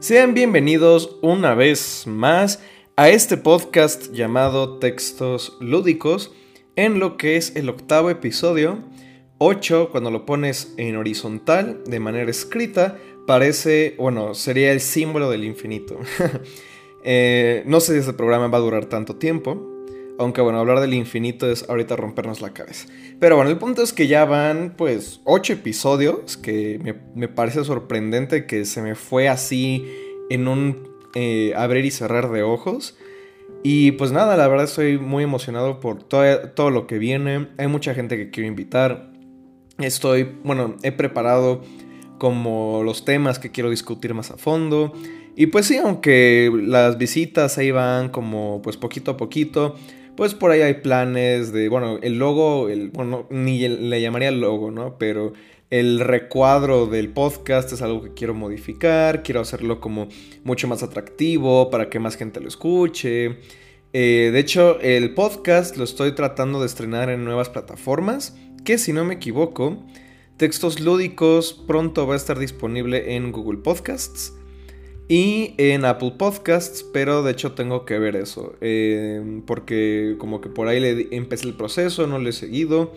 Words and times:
Sean 0.00 0.32
bienvenidos 0.32 1.18
una 1.20 1.54
vez 1.54 2.06
más 2.06 2.62
a 2.96 3.10
este 3.10 3.36
podcast 3.36 4.10
llamado 4.12 4.78
Textos 4.78 5.58
Lúdicos, 5.60 6.32
en 6.74 6.98
lo 6.98 7.18
que 7.18 7.36
es 7.36 7.54
el 7.54 7.68
octavo 7.68 8.08
episodio. 8.08 8.78
8, 9.36 9.90
cuando 9.90 10.10
lo 10.10 10.24
pones 10.24 10.72
en 10.78 10.96
horizontal, 10.96 11.84
de 11.84 12.00
manera 12.00 12.30
escrita, 12.30 12.96
parece, 13.26 13.94
bueno, 13.98 14.32
sería 14.32 14.72
el 14.72 14.80
símbolo 14.80 15.30
del 15.30 15.44
infinito. 15.44 15.98
Eh, 17.02 17.62
no 17.64 17.80
sé 17.80 17.94
si 17.94 18.00
este 18.00 18.12
programa 18.12 18.48
va 18.48 18.58
a 18.58 18.60
durar 18.60 18.84
tanto 18.84 19.16
tiempo, 19.16 19.79
aunque 20.20 20.42
bueno, 20.42 20.58
hablar 20.58 20.80
del 20.80 20.92
infinito 20.92 21.50
es 21.50 21.66
ahorita 21.68 21.96
rompernos 21.96 22.42
la 22.42 22.52
cabeza. 22.52 22.86
Pero 23.18 23.36
bueno, 23.36 23.50
el 23.50 23.56
punto 23.56 23.82
es 23.82 23.94
que 23.94 24.06
ya 24.06 24.26
van 24.26 24.74
pues 24.76 25.22
ocho 25.24 25.54
episodios, 25.54 26.36
que 26.36 26.78
me, 27.14 27.26
parece 27.28 27.64
sorprendente 27.64 28.44
que 28.44 28.66
se 28.66 28.82
me 28.82 28.94
fue 28.94 29.28
así 29.28 29.86
en 30.28 30.46
un 30.46 30.90
eh, 31.14 31.54
abrir 31.56 31.86
y 31.86 31.90
cerrar 31.90 32.30
de 32.30 32.42
ojos. 32.42 32.98
Y 33.62 33.92
pues 33.92 34.12
nada, 34.12 34.36
la 34.36 34.46
verdad 34.46 34.66
estoy 34.66 34.98
muy 34.98 35.24
emocionado 35.24 35.80
por 35.80 36.02
todo, 36.02 36.50
todo 36.50 36.68
lo 36.70 36.86
que 36.86 36.98
viene. 36.98 37.48
Hay 37.56 37.68
mucha 37.68 37.94
gente 37.94 38.18
que 38.18 38.30
quiero 38.30 38.46
invitar. 38.46 39.10
Estoy, 39.78 40.36
bueno, 40.44 40.76
he 40.82 40.92
preparado 40.92 41.62
como 42.18 42.82
los 42.84 43.06
temas 43.06 43.38
que 43.38 43.50
quiero 43.50 43.70
discutir 43.70 44.12
más 44.12 44.30
a 44.30 44.36
fondo. 44.36 44.92
Y 45.34 45.46
pues 45.46 45.64
sí, 45.64 45.78
aunque 45.78 46.52
las 46.54 46.98
visitas 46.98 47.56
ahí 47.56 47.70
van 47.70 48.10
como 48.10 48.60
pues 48.62 48.76
poquito 48.76 49.12
a 49.12 49.16
poquito, 49.16 49.76
pues 50.20 50.34
por 50.34 50.50
ahí 50.50 50.60
hay 50.60 50.74
planes 50.74 51.50
de, 51.50 51.70
bueno, 51.70 51.98
el 52.02 52.18
logo, 52.18 52.68
el, 52.68 52.90
bueno, 52.90 53.26
ni 53.30 53.66
le 53.66 54.02
llamaría 54.02 54.30
logo, 54.30 54.70
¿no? 54.70 54.98
Pero 54.98 55.32
el 55.70 55.98
recuadro 55.98 56.84
del 56.84 57.08
podcast 57.08 57.72
es 57.72 57.80
algo 57.80 58.02
que 58.02 58.12
quiero 58.12 58.34
modificar, 58.34 59.22
quiero 59.22 59.40
hacerlo 59.40 59.80
como 59.80 60.08
mucho 60.44 60.68
más 60.68 60.82
atractivo 60.82 61.70
para 61.70 61.88
que 61.88 62.00
más 62.00 62.16
gente 62.16 62.38
lo 62.38 62.48
escuche. 62.48 63.38
Eh, 63.94 64.28
de 64.30 64.38
hecho, 64.38 64.78
el 64.80 65.14
podcast 65.14 65.78
lo 65.78 65.84
estoy 65.84 66.14
tratando 66.14 66.60
de 66.60 66.66
estrenar 66.66 67.08
en 67.08 67.24
nuevas 67.24 67.48
plataformas, 67.48 68.36
que 68.62 68.76
si 68.76 68.92
no 68.92 69.06
me 69.06 69.14
equivoco, 69.14 69.82
Textos 70.36 70.80
Lúdicos 70.80 71.54
pronto 71.66 72.06
va 72.06 72.12
a 72.12 72.18
estar 72.18 72.38
disponible 72.38 73.16
en 73.16 73.32
Google 73.32 73.60
Podcasts 73.60 74.34
y 75.10 75.56
en 75.58 75.84
Apple 75.86 76.12
Podcasts, 76.16 76.84
pero 76.84 77.24
de 77.24 77.32
hecho 77.32 77.50
tengo 77.50 77.84
que 77.84 77.98
ver 77.98 78.14
eso, 78.14 78.54
eh, 78.60 79.42
porque 79.44 80.14
como 80.18 80.40
que 80.40 80.48
por 80.48 80.68
ahí 80.68 80.78
le 80.78 81.08
empecé 81.10 81.48
el 81.48 81.54
proceso, 81.54 82.06
no 82.06 82.20
lo 82.20 82.28
he 82.28 82.32
seguido, 82.32 82.92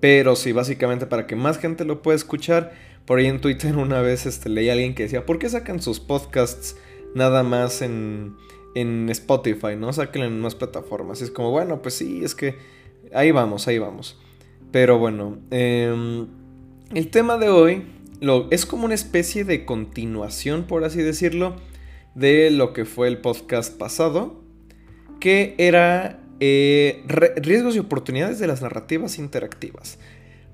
pero 0.00 0.34
sí, 0.34 0.50
básicamente 0.50 1.06
para 1.06 1.28
que 1.28 1.36
más 1.36 1.58
gente 1.58 1.84
lo 1.84 2.02
pueda 2.02 2.16
escuchar, 2.16 2.72
por 3.04 3.20
ahí 3.20 3.26
en 3.26 3.40
Twitter 3.40 3.76
una 3.78 4.00
vez 4.00 4.26
este, 4.26 4.48
leí 4.48 4.68
a 4.70 4.72
alguien 4.72 4.96
que 4.96 5.04
decía, 5.04 5.24
¿por 5.24 5.38
qué 5.38 5.48
sacan 5.48 5.80
sus 5.80 6.00
podcasts 6.00 6.76
nada 7.14 7.44
más 7.44 7.80
en, 7.80 8.34
en 8.74 9.08
Spotify, 9.10 9.76
no? 9.78 9.92
Saquen 9.92 10.24
en 10.24 10.40
más 10.40 10.56
plataformas. 10.56 11.20
Y 11.20 11.24
es 11.24 11.30
como, 11.30 11.52
bueno, 11.52 11.80
pues 11.80 11.94
sí, 11.94 12.24
es 12.24 12.34
que 12.34 12.56
ahí 13.14 13.30
vamos, 13.30 13.68
ahí 13.68 13.78
vamos. 13.78 14.18
Pero 14.72 14.98
bueno, 14.98 15.38
em, 15.52 16.26
el 16.92 17.08
tema 17.08 17.38
de 17.38 17.50
hoy 17.50 17.84
es 18.50 18.66
como 18.66 18.84
una 18.84 18.94
especie 18.94 19.44
de 19.44 19.64
continuación, 19.64 20.64
por 20.64 20.84
así 20.84 21.02
decirlo, 21.02 21.56
de 22.14 22.50
lo 22.50 22.72
que 22.72 22.84
fue 22.84 23.08
el 23.08 23.18
podcast 23.18 23.76
pasado, 23.76 24.42
que 25.20 25.54
era 25.58 26.20
eh, 26.40 27.04
riesgos 27.36 27.76
y 27.76 27.78
oportunidades 27.78 28.38
de 28.38 28.46
las 28.46 28.62
narrativas 28.62 29.18
interactivas. 29.18 29.98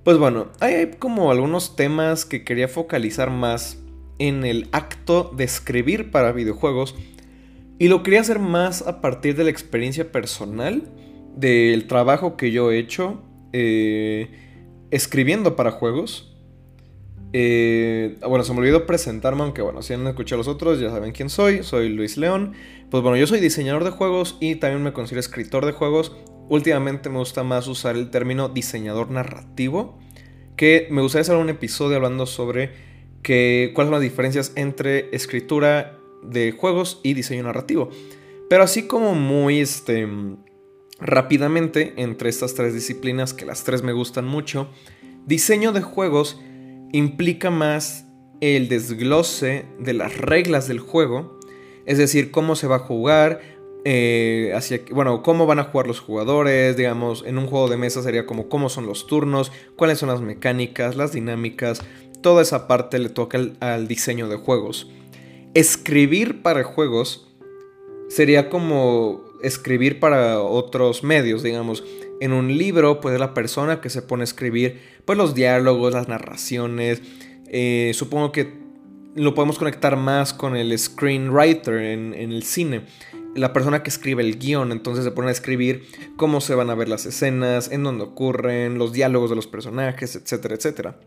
Pues 0.05 0.19
bueno, 0.19 0.49
hay 0.61 0.93
como 0.99 1.31
algunos 1.31 1.77
temas 1.77 2.25
que 2.25 2.45
quería 2.45 2.69
focalizar 2.69 3.31
más 3.31 3.79
en 4.19 4.45
el 4.45 4.69
acto 4.73 5.33
de 5.37 5.45
escribir 5.45 6.11
para 6.11 6.33
videojuegos 6.33 6.97
y 7.79 7.89
lo 7.89 8.03
quería 8.03 8.21
hacer 8.21 8.39
más 8.39 8.83
a 8.83 9.01
partir 9.01 9.37
de 9.37 9.45
la 9.45 9.51
experiencia 9.51 10.11
personal, 10.11 10.91
del 11.37 11.87
trabajo 11.87 12.37
que 12.37 12.51
yo 12.51 12.71
he 12.71 12.79
hecho 12.79 13.23
eh, 13.53 14.31
escribiendo 14.91 15.57
para 15.57 15.71
juegos 15.71 16.32
eh, 17.33 18.19
bueno, 18.29 18.45
se 18.45 18.53
me 18.53 18.59
olvidó 18.61 18.85
presentarme, 18.87 19.43
aunque 19.43 19.63
bueno, 19.63 19.81
si 19.83 19.95
han 19.95 20.07
escuchado 20.07 20.39
los 20.39 20.49
otros 20.49 20.81
ya 20.81 20.91
saben 20.91 21.13
quién 21.13 21.31
soy. 21.31 21.63
Soy 21.63 21.89
Luis 21.89 22.17
León. 22.17 22.53
Pues 22.91 23.03
bueno, 23.03 23.17
yo 23.17 23.27
soy 23.27 23.41
diseñador 23.41 23.85
de 23.85 23.91
juegos 23.91 24.37
y 24.41 24.57
también 24.57 24.83
me 24.83 24.93
considero 24.93 25.21
escritor 25.21 25.65
de 25.65 25.73
juegos. 25.73 26.15
Últimamente 26.49 27.09
me 27.09 27.19
gusta 27.19 27.43
más 27.43 27.69
usar 27.69 27.97
el 27.97 28.11
término 28.11 28.49
diseñador 28.49 29.11
narrativo. 29.11 29.99
Que 30.57 30.89
me 30.91 31.01
gustaría 31.01 31.23
hacer 31.23 31.37
un 31.37 31.49
episodio 31.49 31.97
hablando 31.97 32.27
sobre 32.27 32.71
que, 33.23 33.73
cuáles 33.75 33.89
son 33.89 33.93
las 33.93 34.03
diferencias 34.03 34.53
entre 34.57 35.15
escritura 35.17 35.99
de 36.23 36.53
juegos 36.53 37.01
y 37.03 37.15
diseño 37.15 37.45
narrativo. 37.45 37.89
Pero 38.51 38.65
así 38.65 38.87
como 38.87 39.15
muy 39.15 39.61
este, 39.61 40.07
rápidamente 41.01 41.95
entre 41.97 42.29
estas 42.29 42.55
tres 42.55 42.75
disciplinas, 42.75 43.33
que 43.33 43.47
las 43.47 43.65
tres 43.65 43.83
me 43.83 43.93
gustan 43.93 44.27
mucho, 44.27 44.69
diseño 45.25 45.73
de 45.73 45.81
juegos 45.81 46.39
implica 46.93 47.51
más 47.51 48.07
el 48.41 48.69
desglose 48.69 49.67
de 49.79 49.93
las 49.93 50.17
reglas 50.17 50.69
del 50.69 50.81
juego, 50.81 51.39
es 51.87 51.99
decir, 51.99 52.31
cómo 52.31 52.57
se 52.57 52.67
va 52.67 52.77
a 52.77 52.81
jugar, 52.81 53.41
eh, 53.85 54.53
hacia, 54.55 54.81
bueno, 54.93 55.23
cómo 55.23 55.47
van 55.47 55.59
a 55.59 55.65
jugar 55.65 55.89
los 55.89 55.99
jugadores, 55.99 56.77
digamos, 56.77 57.25
en 57.27 57.39
un 57.39 57.47
juego 57.47 57.69
de 57.69 57.77
mesa 57.77 58.03
sería 58.03 58.27
como 58.27 58.49
cómo 58.49 58.69
son 58.69 58.87
los 58.87 59.07
turnos, 59.07 59.51
cuáles 59.77 59.99
son 59.99 60.09
las 60.09 60.21
mecánicas, 60.21 60.95
las 60.95 61.13
dinámicas, 61.13 61.83
toda 62.21 62.43
esa 62.43 62.69
parte 62.69 62.99
le 62.99 63.09
toca 63.09 63.41
al, 63.61 63.89
diseño 63.89 64.29
de 64.29 64.37
juegos. 64.37 64.89
Escribir 65.55 66.43
para 66.43 66.63
juegos 66.63 67.29
sería 68.09 68.49
como 68.49 69.25
escribir 69.43 69.99
para 69.99 70.41
otros 70.41 71.03
medios, 71.03 71.43
digamos. 71.43 71.85
En 72.23 72.33
un 72.33 72.57
libro, 72.57 73.01
pues 73.01 73.19
la 73.19 73.35
persona 73.35 73.81
que 73.81 73.91
se 73.91 74.01
pone 74.01 74.23
a 74.23 74.25
escribir, 74.25 74.81
pues 75.05 75.19
los 75.19 75.35
diálogos, 75.35 75.93
las 75.93 76.07
narraciones. 76.07 77.03
Eh, 77.49 77.91
supongo 77.95 78.31
que 78.31 78.63
lo 79.17 79.35
podemos 79.35 79.59
conectar 79.59 79.97
más 79.97 80.33
con 80.33 80.55
el 80.55 80.79
screenwriter 80.79 81.75
en, 81.79 82.15
en 82.15 82.31
el 82.31 82.45
cine. 82.45 82.83
La 83.35 83.53
persona 83.53 83.83
que 83.83 83.91
escribe 83.91 84.23
el 84.23 84.39
guion, 84.39 84.71
entonces 84.71 85.03
se 85.03 85.11
pone 85.11 85.31
a 85.31 85.33
escribir 85.33 85.85
cómo 86.17 86.41
se 86.41 86.55
van 86.55 86.71
a 86.71 86.77
ver 86.77 86.89
las 86.89 87.07
escenas, 87.07 87.73
en 87.73 87.83
dónde 87.83 88.05
ocurren, 88.05 88.79
los 88.79 88.93
diálogos 88.93 89.29
de 89.29 89.35
los 89.35 89.49
personajes, 89.49 90.15
etcétera, 90.15 90.55
etcétera. 90.55 91.01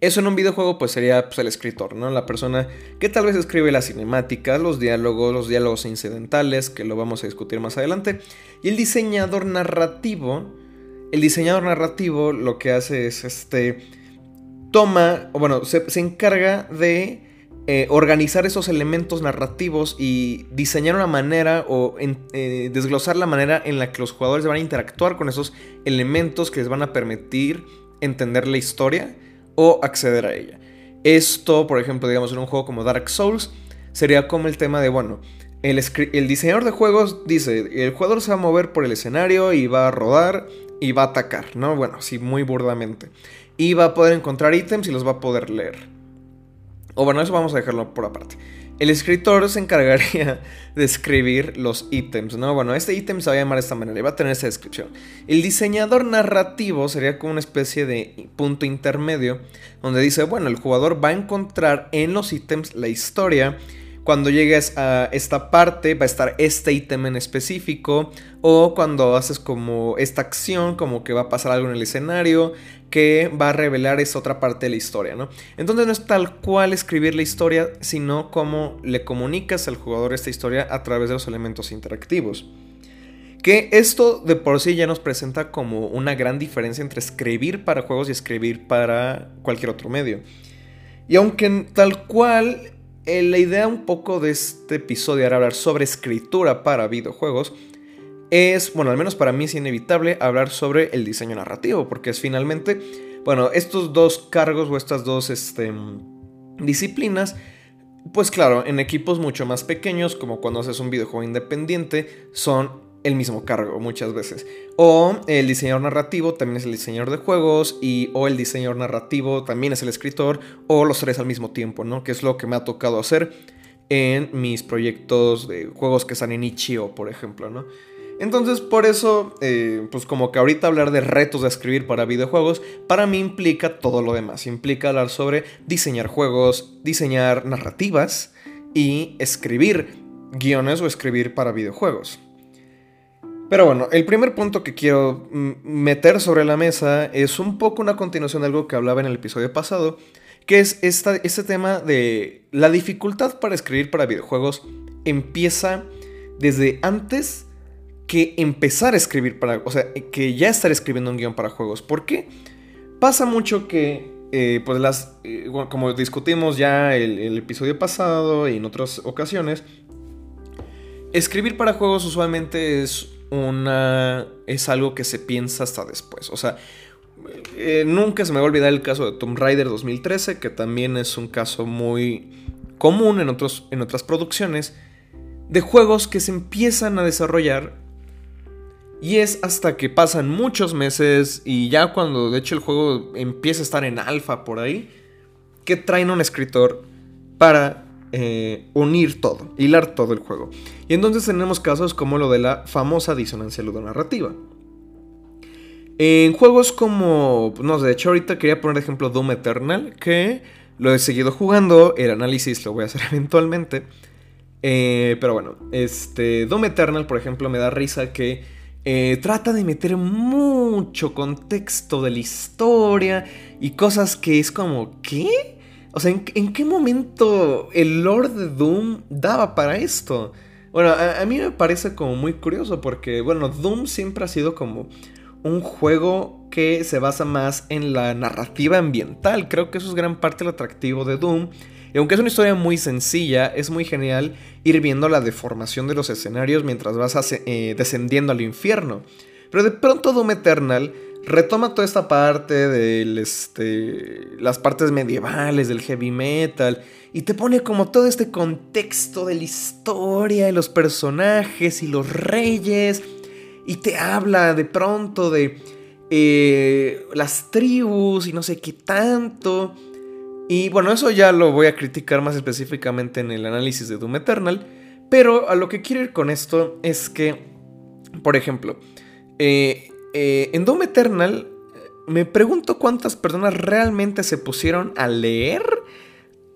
Eso 0.00 0.20
en 0.20 0.26
un 0.26 0.36
videojuego 0.36 0.76
pues 0.78 0.90
sería 0.90 1.26
pues, 1.26 1.38
el 1.38 1.46
escritor, 1.46 1.94
¿no? 1.94 2.10
La 2.10 2.26
persona 2.26 2.68
que 2.98 3.08
tal 3.08 3.26
vez 3.26 3.36
escribe 3.36 3.72
las 3.72 3.86
cinemáticas, 3.86 4.60
los 4.60 4.78
diálogos, 4.78 5.32
los 5.32 5.48
diálogos 5.48 5.86
incidentales, 5.86 6.68
que 6.68 6.84
lo 6.84 6.96
vamos 6.96 7.22
a 7.22 7.26
discutir 7.26 7.60
más 7.60 7.78
adelante. 7.78 8.20
Y 8.62 8.68
el 8.68 8.76
diseñador 8.76 9.46
narrativo, 9.46 10.52
el 11.12 11.20
diseñador 11.20 11.62
narrativo 11.62 12.32
lo 12.32 12.58
que 12.58 12.72
hace 12.72 13.06
es 13.06 13.24
este, 13.24 13.78
toma, 14.72 15.30
o 15.32 15.38
bueno, 15.38 15.64
se, 15.64 15.84
encarga 16.00 16.64
de 16.64 17.22
eh, 17.66 17.86
organizar 17.88 18.44
esos 18.44 18.68
elementos 18.68 19.22
narrativos 19.22 19.96
y 19.98 20.46
diseñar 20.50 20.96
una 20.96 21.06
manera 21.06 21.64
o 21.68 21.94
eh, 21.98 22.70
desglosar 22.74 23.16
la 23.16 23.26
manera 23.26 23.62
en 23.64 23.78
la 23.78 23.92
que 23.92 24.00
los 24.00 24.12
jugadores 24.12 24.44
van 24.44 24.56
a 24.56 24.58
interactuar 24.60 25.16
con 25.16 25.28
esos 25.28 25.54
elementos 25.84 26.50
que 26.50 26.60
les 26.60 26.68
van 26.68 26.82
a 26.82 26.92
permitir 26.92 27.64
entender 28.00 28.46
la 28.48 28.58
historia 28.58 29.16
o 29.54 29.80
acceder 29.82 30.26
a 30.26 30.34
ella. 30.34 30.58
Esto, 31.04 31.66
por 31.66 31.78
ejemplo, 31.78 32.08
digamos 32.08 32.32
en 32.32 32.38
un 32.38 32.46
juego 32.46 32.64
como 32.64 32.84
Dark 32.84 33.08
Souls, 33.08 33.50
sería 33.92 34.28
como 34.28 34.48
el 34.48 34.56
tema 34.56 34.80
de, 34.80 34.88
bueno, 34.88 35.20
el, 35.62 35.78
el, 36.12 36.28
diseñador 36.28 36.64
de 36.64 36.70
juegos 36.70 37.26
dice, 37.26 37.84
el 37.84 37.92
jugador 37.92 38.20
se 38.20 38.30
va 38.30 38.34
a 38.34 38.40
mover 38.40 38.72
por 38.72 38.84
el 38.84 38.92
escenario 38.92 39.52
y 39.52 39.66
va 39.66 39.88
a 39.88 39.90
rodar 39.90 40.46
y 40.80 40.92
va 40.92 41.02
a 41.02 41.06
atacar, 41.06 41.56
¿no? 41.56 41.76
Bueno, 41.76 42.02
sí, 42.02 42.18
muy 42.18 42.42
burdamente. 42.42 43.10
Y 43.56 43.74
va 43.74 43.86
a 43.86 43.94
poder 43.94 44.14
encontrar 44.14 44.54
ítems 44.54 44.88
y 44.88 44.92
los 44.92 45.06
va 45.06 45.12
a 45.12 45.20
poder 45.20 45.48
leer. 45.50 45.93
O 46.94 47.04
bueno, 47.04 47.20
eso 47.20 47.32
vamos 47.32 47.54
a 47.54 47.56
dejarlo 47.56 47.94
por 47.94 48.04
aparte. 48.04 48.36
El 48.80 48.90
escritor 48.90 49.48
se 49.48 49.60
encargaría 49.60 50.40
de 50.74 50.84
escribir 50.84 51.56
los 51.56 51.86
ítems, 51.90 52.36
¿no? 52.36 52.54
Bueno, 52.54 52.74
este 52.74 52.94
ítem 52.94 53.20
se 53.20 53.30
va 53.30 53.36
a 53.36 53.38
llamar 53.38 53.56
de 53.56 53.60
esta 53.60 53.76
manera 53.76 54.02
va 54.02 54.10
a 54.10 54.16
tener 54.16 54.32
esa 54.32 54.46
descripción. 54.46 54.88
El 55.28 55.42
diseñador 55.42 56.04
narrativo 56.04 56.88
sería 56.88 57.18
como 57.18 57.32
una 57.32 57.40
especie 57.40 57.86
de 57.86 58.28
punto 58.36 58.66
intermedio 58.66 59.40
donde 59.82 60.00
dice, 60.00 60.24
bueno, 60.24 60.48
el 60.48 60.56
jugador 60.56 61.02
va 61.02 61.08
a 61.08 61.12
encontrar 61.12 61.88
en 61.92 62.14
los 62.14 62.32
ítems 62.32 62.74
la 62.74 62.88
historia 62.88 63.58
cuando 64.04 64.28
llegues 64.28 64.76
a 64.76 65.08
esta 65.12 65.50
parte 65.50 65.94
va 65.94 66.02
a 66.02 66.06
estar 66.06 66.34
este 66.38 66.72
ítem 66.72 67.06
en 67.06 67.16
específico 67.16 68.12
o 68.42 68.74
cuando 68.74 69.16
haces 69.16 69.38
como 69.38 69.96
esta 69.98 70.20
acción 70.20 70.76
como 70.76 71.02
que 71.04 71.14
va 71.14 71.22
a 71.22 71.28
pasar 71.30 71.52
algo 71.52 71.68
en 71.68 71.76
el 71.76 71.82
escenario 71.82 72.52
que 72.94 73.28
va 73.28 73.48
a 73.48 73.52
revelar 73.52 73.98
esa 73.98 74.20
otra 74.20 74.38
parte 74.38 74.66
de 74.66 74.70
la 74.70 74.76
historia, 74.76 75.16
¿no? 75.16 75.28
Entonces 75.56 75.84
no 75.84 75.90
es 75.90 76.06
tal 76.06 76.36
cual 76.36 76.72
escribir 76.72 77.16
la 77.16 77.22
historia, 77.22 77.70
sino 77.80 78.30
cómo 78.30 78.78
le 78.84 79.02
comunicas 79.02 79.66
al 79.66 79.74
jugador 79.74 80.12
esta 80.14 80.30
historia 80.30 80.68
a 80.70 80.84
través 80.84 81.08
de 81.08 81.14
los 81.14 81.26
elementos 81.26 81.72
interactivos. 81.72 82.48
Que 83.42 83.68
esto 83.72 84.22
de 84.24 84.36
por 84.36 84.60
sí 84.60 84.76
ya 84.76 84.86
nos 84.86 85.00
presenta 85.00 85.50
como 85.50 85.88
una 85.88 86.14
gran 86.14 86.38
diferencia 86.38 86.82
entre 86.82 87.00
escribir 87.00 87.64
para 87.64 87.82
juegos 87.82 88.08
y 88.08 88.12
escribir 88.12 88.68
para 88.68 89.32
cualquier 89.42 89.70
otro 89.70 89.88
medio. 89.88 90.20
Y 91.08 91.16
aunque 91.16 91.66
tal 91.72 92.06
cual 92.06 92.74
eh, 93.06 93.24
la 93.24 93.38
idea 93.38 93.66
un 93.66 93.86
poco 93.86 94.20
de 94.20 94.30
este 94.30 94.76
episodio 94.76 95.26
era 95.26 95.34
hablar 95.34 95.54
sobre 95.54 95.82
escritura 95.82 96.62
para 96.62 96.86
videojuegos. 96.86 97.54
Es, 98.30 98.72
bueno, 98.74 98.90
al 98.90 98.96
menos 98.96 99.14
para 99.14 99.32
mí 99.32 99.44
es 99.44 99.54
inevitable 99.54 100.18
hablar 100.20 100.50
sobre 100.50 100.90
el 100.92 101.04
diseño 101.04 101.36
narrativo, 101.36 101.88
porque 101.88 102.10
es 102.10 102.20
finalmente, 102.20 103.20
bueno, 103.24 103.50
estos 103.52 103.92
dos 103.92 104.28
cargos 104.30 104.68
o 104.70 104.76
estas 104.76 105.04
dos 105.04 105.30
este, 105.30 105.72
disciplinas, 106.58 107.36
pues 108.12 108.30
claro, 108.30 108.66
en 108.66 108.80
equipos 108.80 109.18
mucho 109.18 109.46
más 109.46 109.64
pequeños, 109.64 110.16
como 110.16 110.40
cuando 110.40 110.60
haces 110.60 110.80
un 110.80 110.90
videojuego 110.90 111.22
independiente, 111.22 112.28
son 112.32 112.84
el 113.04 113.14
mismo 113.14 113.44
cargo 113.44 113.78
muchas 113.78 114.12
veces. 114.14 114.46
O 114.76 115.20
el 115.28 115.46
diseñador 115.46 115.82
narrativo 115.82 116.34
también 116.34 116.56
es 116.56 116.64
el 116.64 116.72
diseñador 116.72 117.10
de 117.10 117.18
juegos 117.18 117.78
y 117.80 118.10
o 118.14 118.26
el 118.26 118.36
diseñador 118.36 118.76
narrativo 118.76 119.44
también 119.44 119.74
es 119.74 119.82
el 119.82 119.88
escritor 119.90 120.40
o 120.66 120.84
los 120.84 120.98
tres 121.00 121.18
al 121.18 121.26
mismo 121.26 121.52
tiempo, 121.52 121.84
¿no? 121.84 122.02
Que 122.02 122.12
es 122.12 122.22
lo 122.22 122.36
que 122.36 122.46
me 122.46 122.56
ha 122.56 122.64
tocado 122.64 122.98
hacer 122.98 123.32
en 123.90 124.30
mis 124.32 124.62
proyectos 124.62 125.46
de 125.46 125.66
juegos 125.66 126.04
que 126.04 126.14
están 126.14 126.32
en 126.32 126.42
Ichio, 126.42 126.94
por 126.94 127.10
ejemplo, 127.10 127.50
¿no? 127.50 127.66
Entonces, 128.20 128.60
por 128.60 128.86
eso, 128.86 129.34
eh, 129.40 129.86
pues 129.90 130.06
como 130.06 130.30
que 130.30 130.38
ahorita 130.38 130.66
hablar 130.66 130.90
de 130.90 131.00
retos 131.00 131.42
de 131.42 131.48
escribir 131.48 131.86
para 131.86 132.04
videojuegos, 132.04 132.62
para 132.86 133.06
mí 133.06 133.18
implica 133.18 133.78
todo 133.78 134.02
lo 134.02 134.12
demás. 134.12 134.46
Implica 134.46 134.90
hablar 134.90 135.10
sobre 135.10 135.44
diseñar 135.66 136.06
juegos, 136.06 136.78
diseñar 136.82 137.44
narrativas 137.46 138.32
y 138.72 139.16
escribir 139.18 140.04
guiones 140.32 140.80
o 140.80 140.86
escribir 140.86 141.34
para 141.34 141.52
videojuegos. 141.52 142.20
Pero 143.50 143.66
bueno, 143.66 143.88
el 143.92 144.04
primer 144.04 144.34
punto 144.34 144.64
que 144.64 144.74
quiero 144.74 145.28
meter 145.30 146.20
sobre 146.20 146.44
la 146.44 146.56
mesa 146.56 147.06
es 147.06 147.38
un 147.38 147.58
poco 147.58 147.82
una 147.82 147.96
continuación 147.96 148.42
de 148.42 148.46
algo 148.46 148.66
que 148.66 148.76
hablaba 148.76 149.00
en 149.00 149.06
el 149.06 149.14
episodio 149.14 149.52
pasado, 149.52 149.98
que 150.46 150.60
es 150.60 150.78
este 150.82 151.44
tema 151.44 151.78
de 151.80 152.46
la 152.52 152.70
dificultad 152.70 153.38
para 153.40 153.54
escribir 153.54 153.90
para 153.90 154.06
videojuegos 154.06 154.62
empieza 155.04 155.84
desde 156.38 156.78
antes 156.82 157.43
que 158.06 158.34
empezar 158.36 158.94
a 158.94 158.96
escribir 158.96 159.38
para, 159.38 159.62
o 159.64 159.70
sea, 159.70 159.92
que 159.92 160.34
ya 160.34 160.48
estar 160.48 160.70
escribiendo 160.70 161.10
un 161.10 161.16
guion 161.16 161.34
para 161.34 161.50
juegos. 161.50 161.82
¿Por 161.82 162.04
qué? 162.04 162.28
Pasa 163.00 163.26
mucho 163.26 163.66
que, 163.68 164.12
eh, 164.32 164.60
pues 164.64 164.80
las, 164.80 165.16
eh, 165.24 165.50
como 165.70 165.92
discutimos 165.94 166.56
ya 166.56 166.96
el, 166.96 167.18
el 167.18 167.38
episodio 167.38 167.78
pasado 167.78 168.48
y 168.48 168.56
en 168.56 168.64
otras 168.64 169.00
ocasiones, 169.04 169.64
escribir 171.12 171.56
para 171.56 171.74
juegos 171.74 172.04
usualmente 172.04 172.82
es 172.82 173.08
una 173.30 174.26
es 174.46 174.68
algo 174.68 174.94
que 174.94 175.04
se 175.04 175.18
piensa 175.18 175.64
hasta 175.64 175.84
después. 175.84 176.30
O 176.30 176.36
sea, 176.36 176.56
eh, 177.56 177.84
nunca 177.86 178.24
se 178.24 178.32
me 178.32 178.38
va 178.38 178.44
a 178.44 178.48
olvidar 178.48 178.72
el 178.72 178.82
caso 178.82 179.10
de 179.10 179.18
Tomb 179.18 179.38
Raider 179.38 179.68
2013, 179.68 180.38
que 180.38 180.50
también 180.50 180.96
es 180.96 181.16
un 181.16 181.28
caso 181.28 181.66
muy 181.66 182.30
común 182.78 183.20
en, 183.20 183.28
otros, 183.28 183.66
en 183.70 183.80
otras 183.80 184.02
producciones, 184.02 184.74
de 185.48 185.60
juegos 185.60 186.08
que 186.08 186.20
se 186.20 186.32
empiezan 186.32 186.98
a 186.98 187.04
desarrollar 187.04 187.83
y 189.04 189.18
es 189.18 189.38
hasta 189.42 189.76
que 189.76 189.90
pasan 189.90 190.30
muchos 190.30 190.72
meses 190.72 191.42
y 191.44 191.68
ya 191.68 191.92
cuando 191.92 192.30
de 192.30 192.38
hecho 192.38 192.54
el 192.54 192.62
juego 192.62 193.12
empieza 193.14 193.60
a 193.60 193.64
estar 193.64 193.84
en 193.84 193.98
alfa 193.98 194.44
por 194.44 194.58
ahí, 194.58 194.88
que 195.66 195.76
traen 195.76 196.10
un 196.10 196.22
escritor 196.22 196.84
para 197.36 197.84
eh, 198.12 198.70
unir 198.72 199.20
todo, 199.20 199.52
hilar 199.58 199.94
todo 199.94 200.14
el 200.14 200.20
juego. 200.20 200.48
Y 200.88 200.94
entonces 200.94 201.26
tenemos 201.26 201.60
casos 201.60 201.92
como 201.92 202.16
lo 202.16 202.30
de 202.30 202.38
la 202.38 202.62
famosa 202.64 203.14
disonancia 203.14 203.62
ludonarrativa. 203.62 204.32
En 205.98 206.32
juegos 206.32 206.72
como, 206.72 207.52
no 207.60 207.78
sé, 207.78 207.84
de 207.84 207.92
hecho 207.92 208.08
ahorita 208.08 208.38
quería 208.38 208.62
poner 208.62 208.82
ejemplo 208.82 209.10
Doom 209.10 209.32
Eternal, 209.32 209.96
que 210.00 210.40
lo 210.78 210.94
he 210.94 210.98
seguido 210.98 211.30
jugando, 211.30 211.94
el 211.98 212.10
análisis 212.10 212.64
lo 212.64 212.72
voy 212.72 212.84
a 212.84 212.86
hacer 212.86 213.02
eventualmente. 213.12 213.82
Eh, 214.62 215.18
pero 215.20 215.34
bueno, 215.34 215.56
este 215.72 216.46
Doom 216.46 216.64
Eternal, 216.64 217.06
por 217.06 217.18
ejemplo, 217.18 217.50
me 217.50 217.58
da 217.58 217.68
risa 217.68 218.14
que 218.14 218.53
eh, 218.84 219.18
trata 219.22 219.52
de 219.52 219.64
meter 219.64 219.96
mucho 219.96 221.14
contexto 221.14 222.02
de 222.02 222.10
la 222.10 222.18
historia 222.18 223.24
y 223.60 223.70
cosas 223.70 224.16
que 224.16 224.38
es 224.38 224.52
como, 224.52 225.00
¿qué? 225.00 225.58
O 225.92 226.00
sea, 226.00 226.10
¿en, 226.10 226.52
qué 226.52 226.64
momento 226.64 227.70
el 227.72 228.02
Lord 228.02 228.30
de 228.32 228.48
Doom 228.48 229.02
daba 229.08 229.54
para 229.54 229.76
esto? 229.76 230.32
Bueno, 230.72 230.90
a, 230.90 231.24
mí 231.24 231.38
me 231.38 231.52
parece 231.52 231.94
como 231.94 232.16
muy 232.16 232.34
curioso 232.34 232.80
porque, 232.80 233.20
bueno, 233.20 233.48
Doom 233.48 233.86
siempre 233.86 234.24
ha 234.24 234.28
sido 234.28 234.54
como 234.54 234.88
un 235.44 235.60
juego 235.60 236.48
que 236.50 236.82
se 236.84 236.98
basa 236.98 237.24
más 237.24 237.66
en 237.68 237.92
la 237.92 238.12
narrativa 238.12 238.78
ambiental. 238.78 239.48
Creo 239.48 239.70
que 239.70 239.78
eso 239.78 239.88
es 239.88 239.94
gran 239.94 240.20
parte 240.20 240.44
del 240.44 240.52
atractivo 240.52 241.04
de 241.04 241.16
Doom. 241.16 241.50
Y 241.94 241.98
aunque 241.98 242.14
es 242.14 242.20
una 242.20 242.28
historia 242.28 242.56
muy 242.56 242.76
sencilla, 242.76 243.46
es 243.46 243.70
muy 243.70 243.84
genial 243.84 244.34
ir 244.64 244.80
viendo 244.80 245.08
la 245.08 245.20
deformación 245.20 245.86
de 245.86 245.94
los 245.94 246.10
escenarios 246.10 246.64
mientras 246.64 246.96
vas 246.96 247.32
eh, 247.32 247.74
descendiendo 247.78 248.32
al 248.32 248.40
infierno. 248.40 249.02
Pero 249.52 249.62
de 249.62 249.70
pronto 249.70 250.12
Doom 250.12 250.32
Eternal 250.32 250.92
retoma 251.24 251.72
toda 251.72 251.86
esta 251.86 252.08
parte 252.08 252.68
de 252.68 253.22
este, 253.22 254.26
las 254.40 254.58
partes 254.58 254.90
medievales 254.90 255.68
del 255.68 255.80
heavy 255.80 256.10
metal 256.10 256.82
y 257.12 257.22
te 257.22 257.32
pone 257.32 257.60
como 257.60 257.88
todo 257.92 258.08
este 258.08 258.32
contexto 258.32 259.24
de 259.24 259.36
la 259.36 259.44
historia 259.44 260.48
y 260.48 260.52
los 260.52 260.68
personajes 260.68 261.84
y 261.84 261.86
los 261.86 262.12
reyes 262.12 263.04
y 263.66 263.76
te 263.76 263.96
habla 263.96 264.54
de 264.54 264.64
pronto 264.64 265.30
de 265.30 265.58
eh, 266.10 267.06
las 267.14 267.52
tribus 267.52 268.26
y 268.26 268.32
no 268.32 268.42
sé 268.42 268.58
qué 268.58 268.72
tanto. 268.72 269.76
Y 270.48 270.68
bueno, 270.68 270.92
eso 270.92 271.10
ya 271.10 271.32
lo 271.32 271.52
voy 271.52 271.66
a 271.66 271.74
criticar 271.74 272.20
más 272.20 272.36
específicamente 272.36 273.20
en 273.20 273.30
el 273.30 273.46
análisis 273.46 273.88
de 273.88 273.96
Doom 273.96 274.16
Eternal. 274.16 274.66
Pero 275.10 275.48
a 275.48 275.54
lo 275.54 275.68
que 275.68 275.80
quiero 275.80 276.02
ir 276.02 276.12
con 276.12 276.30
esto 276.30 276.78
es 276.82 277.08
que, 277.08 277.44
por 278.22 278.36
ejemplo, 278.36 278.78
eh, 279.38 279.88
eh, 280.12 280.50
en 280.52 280.64
Doom 280.64 280.82
Eternal 280.82 281.48
me 282.06 282.26
pregunto 282.26 282.78
cuántas 282.78 283.16
personas 283.16 283.54
realmente 283.54 284.22
se 284.22 284.38
pusieron 284.38 284.92
a 284.96 285.08
leer 285.08 285.62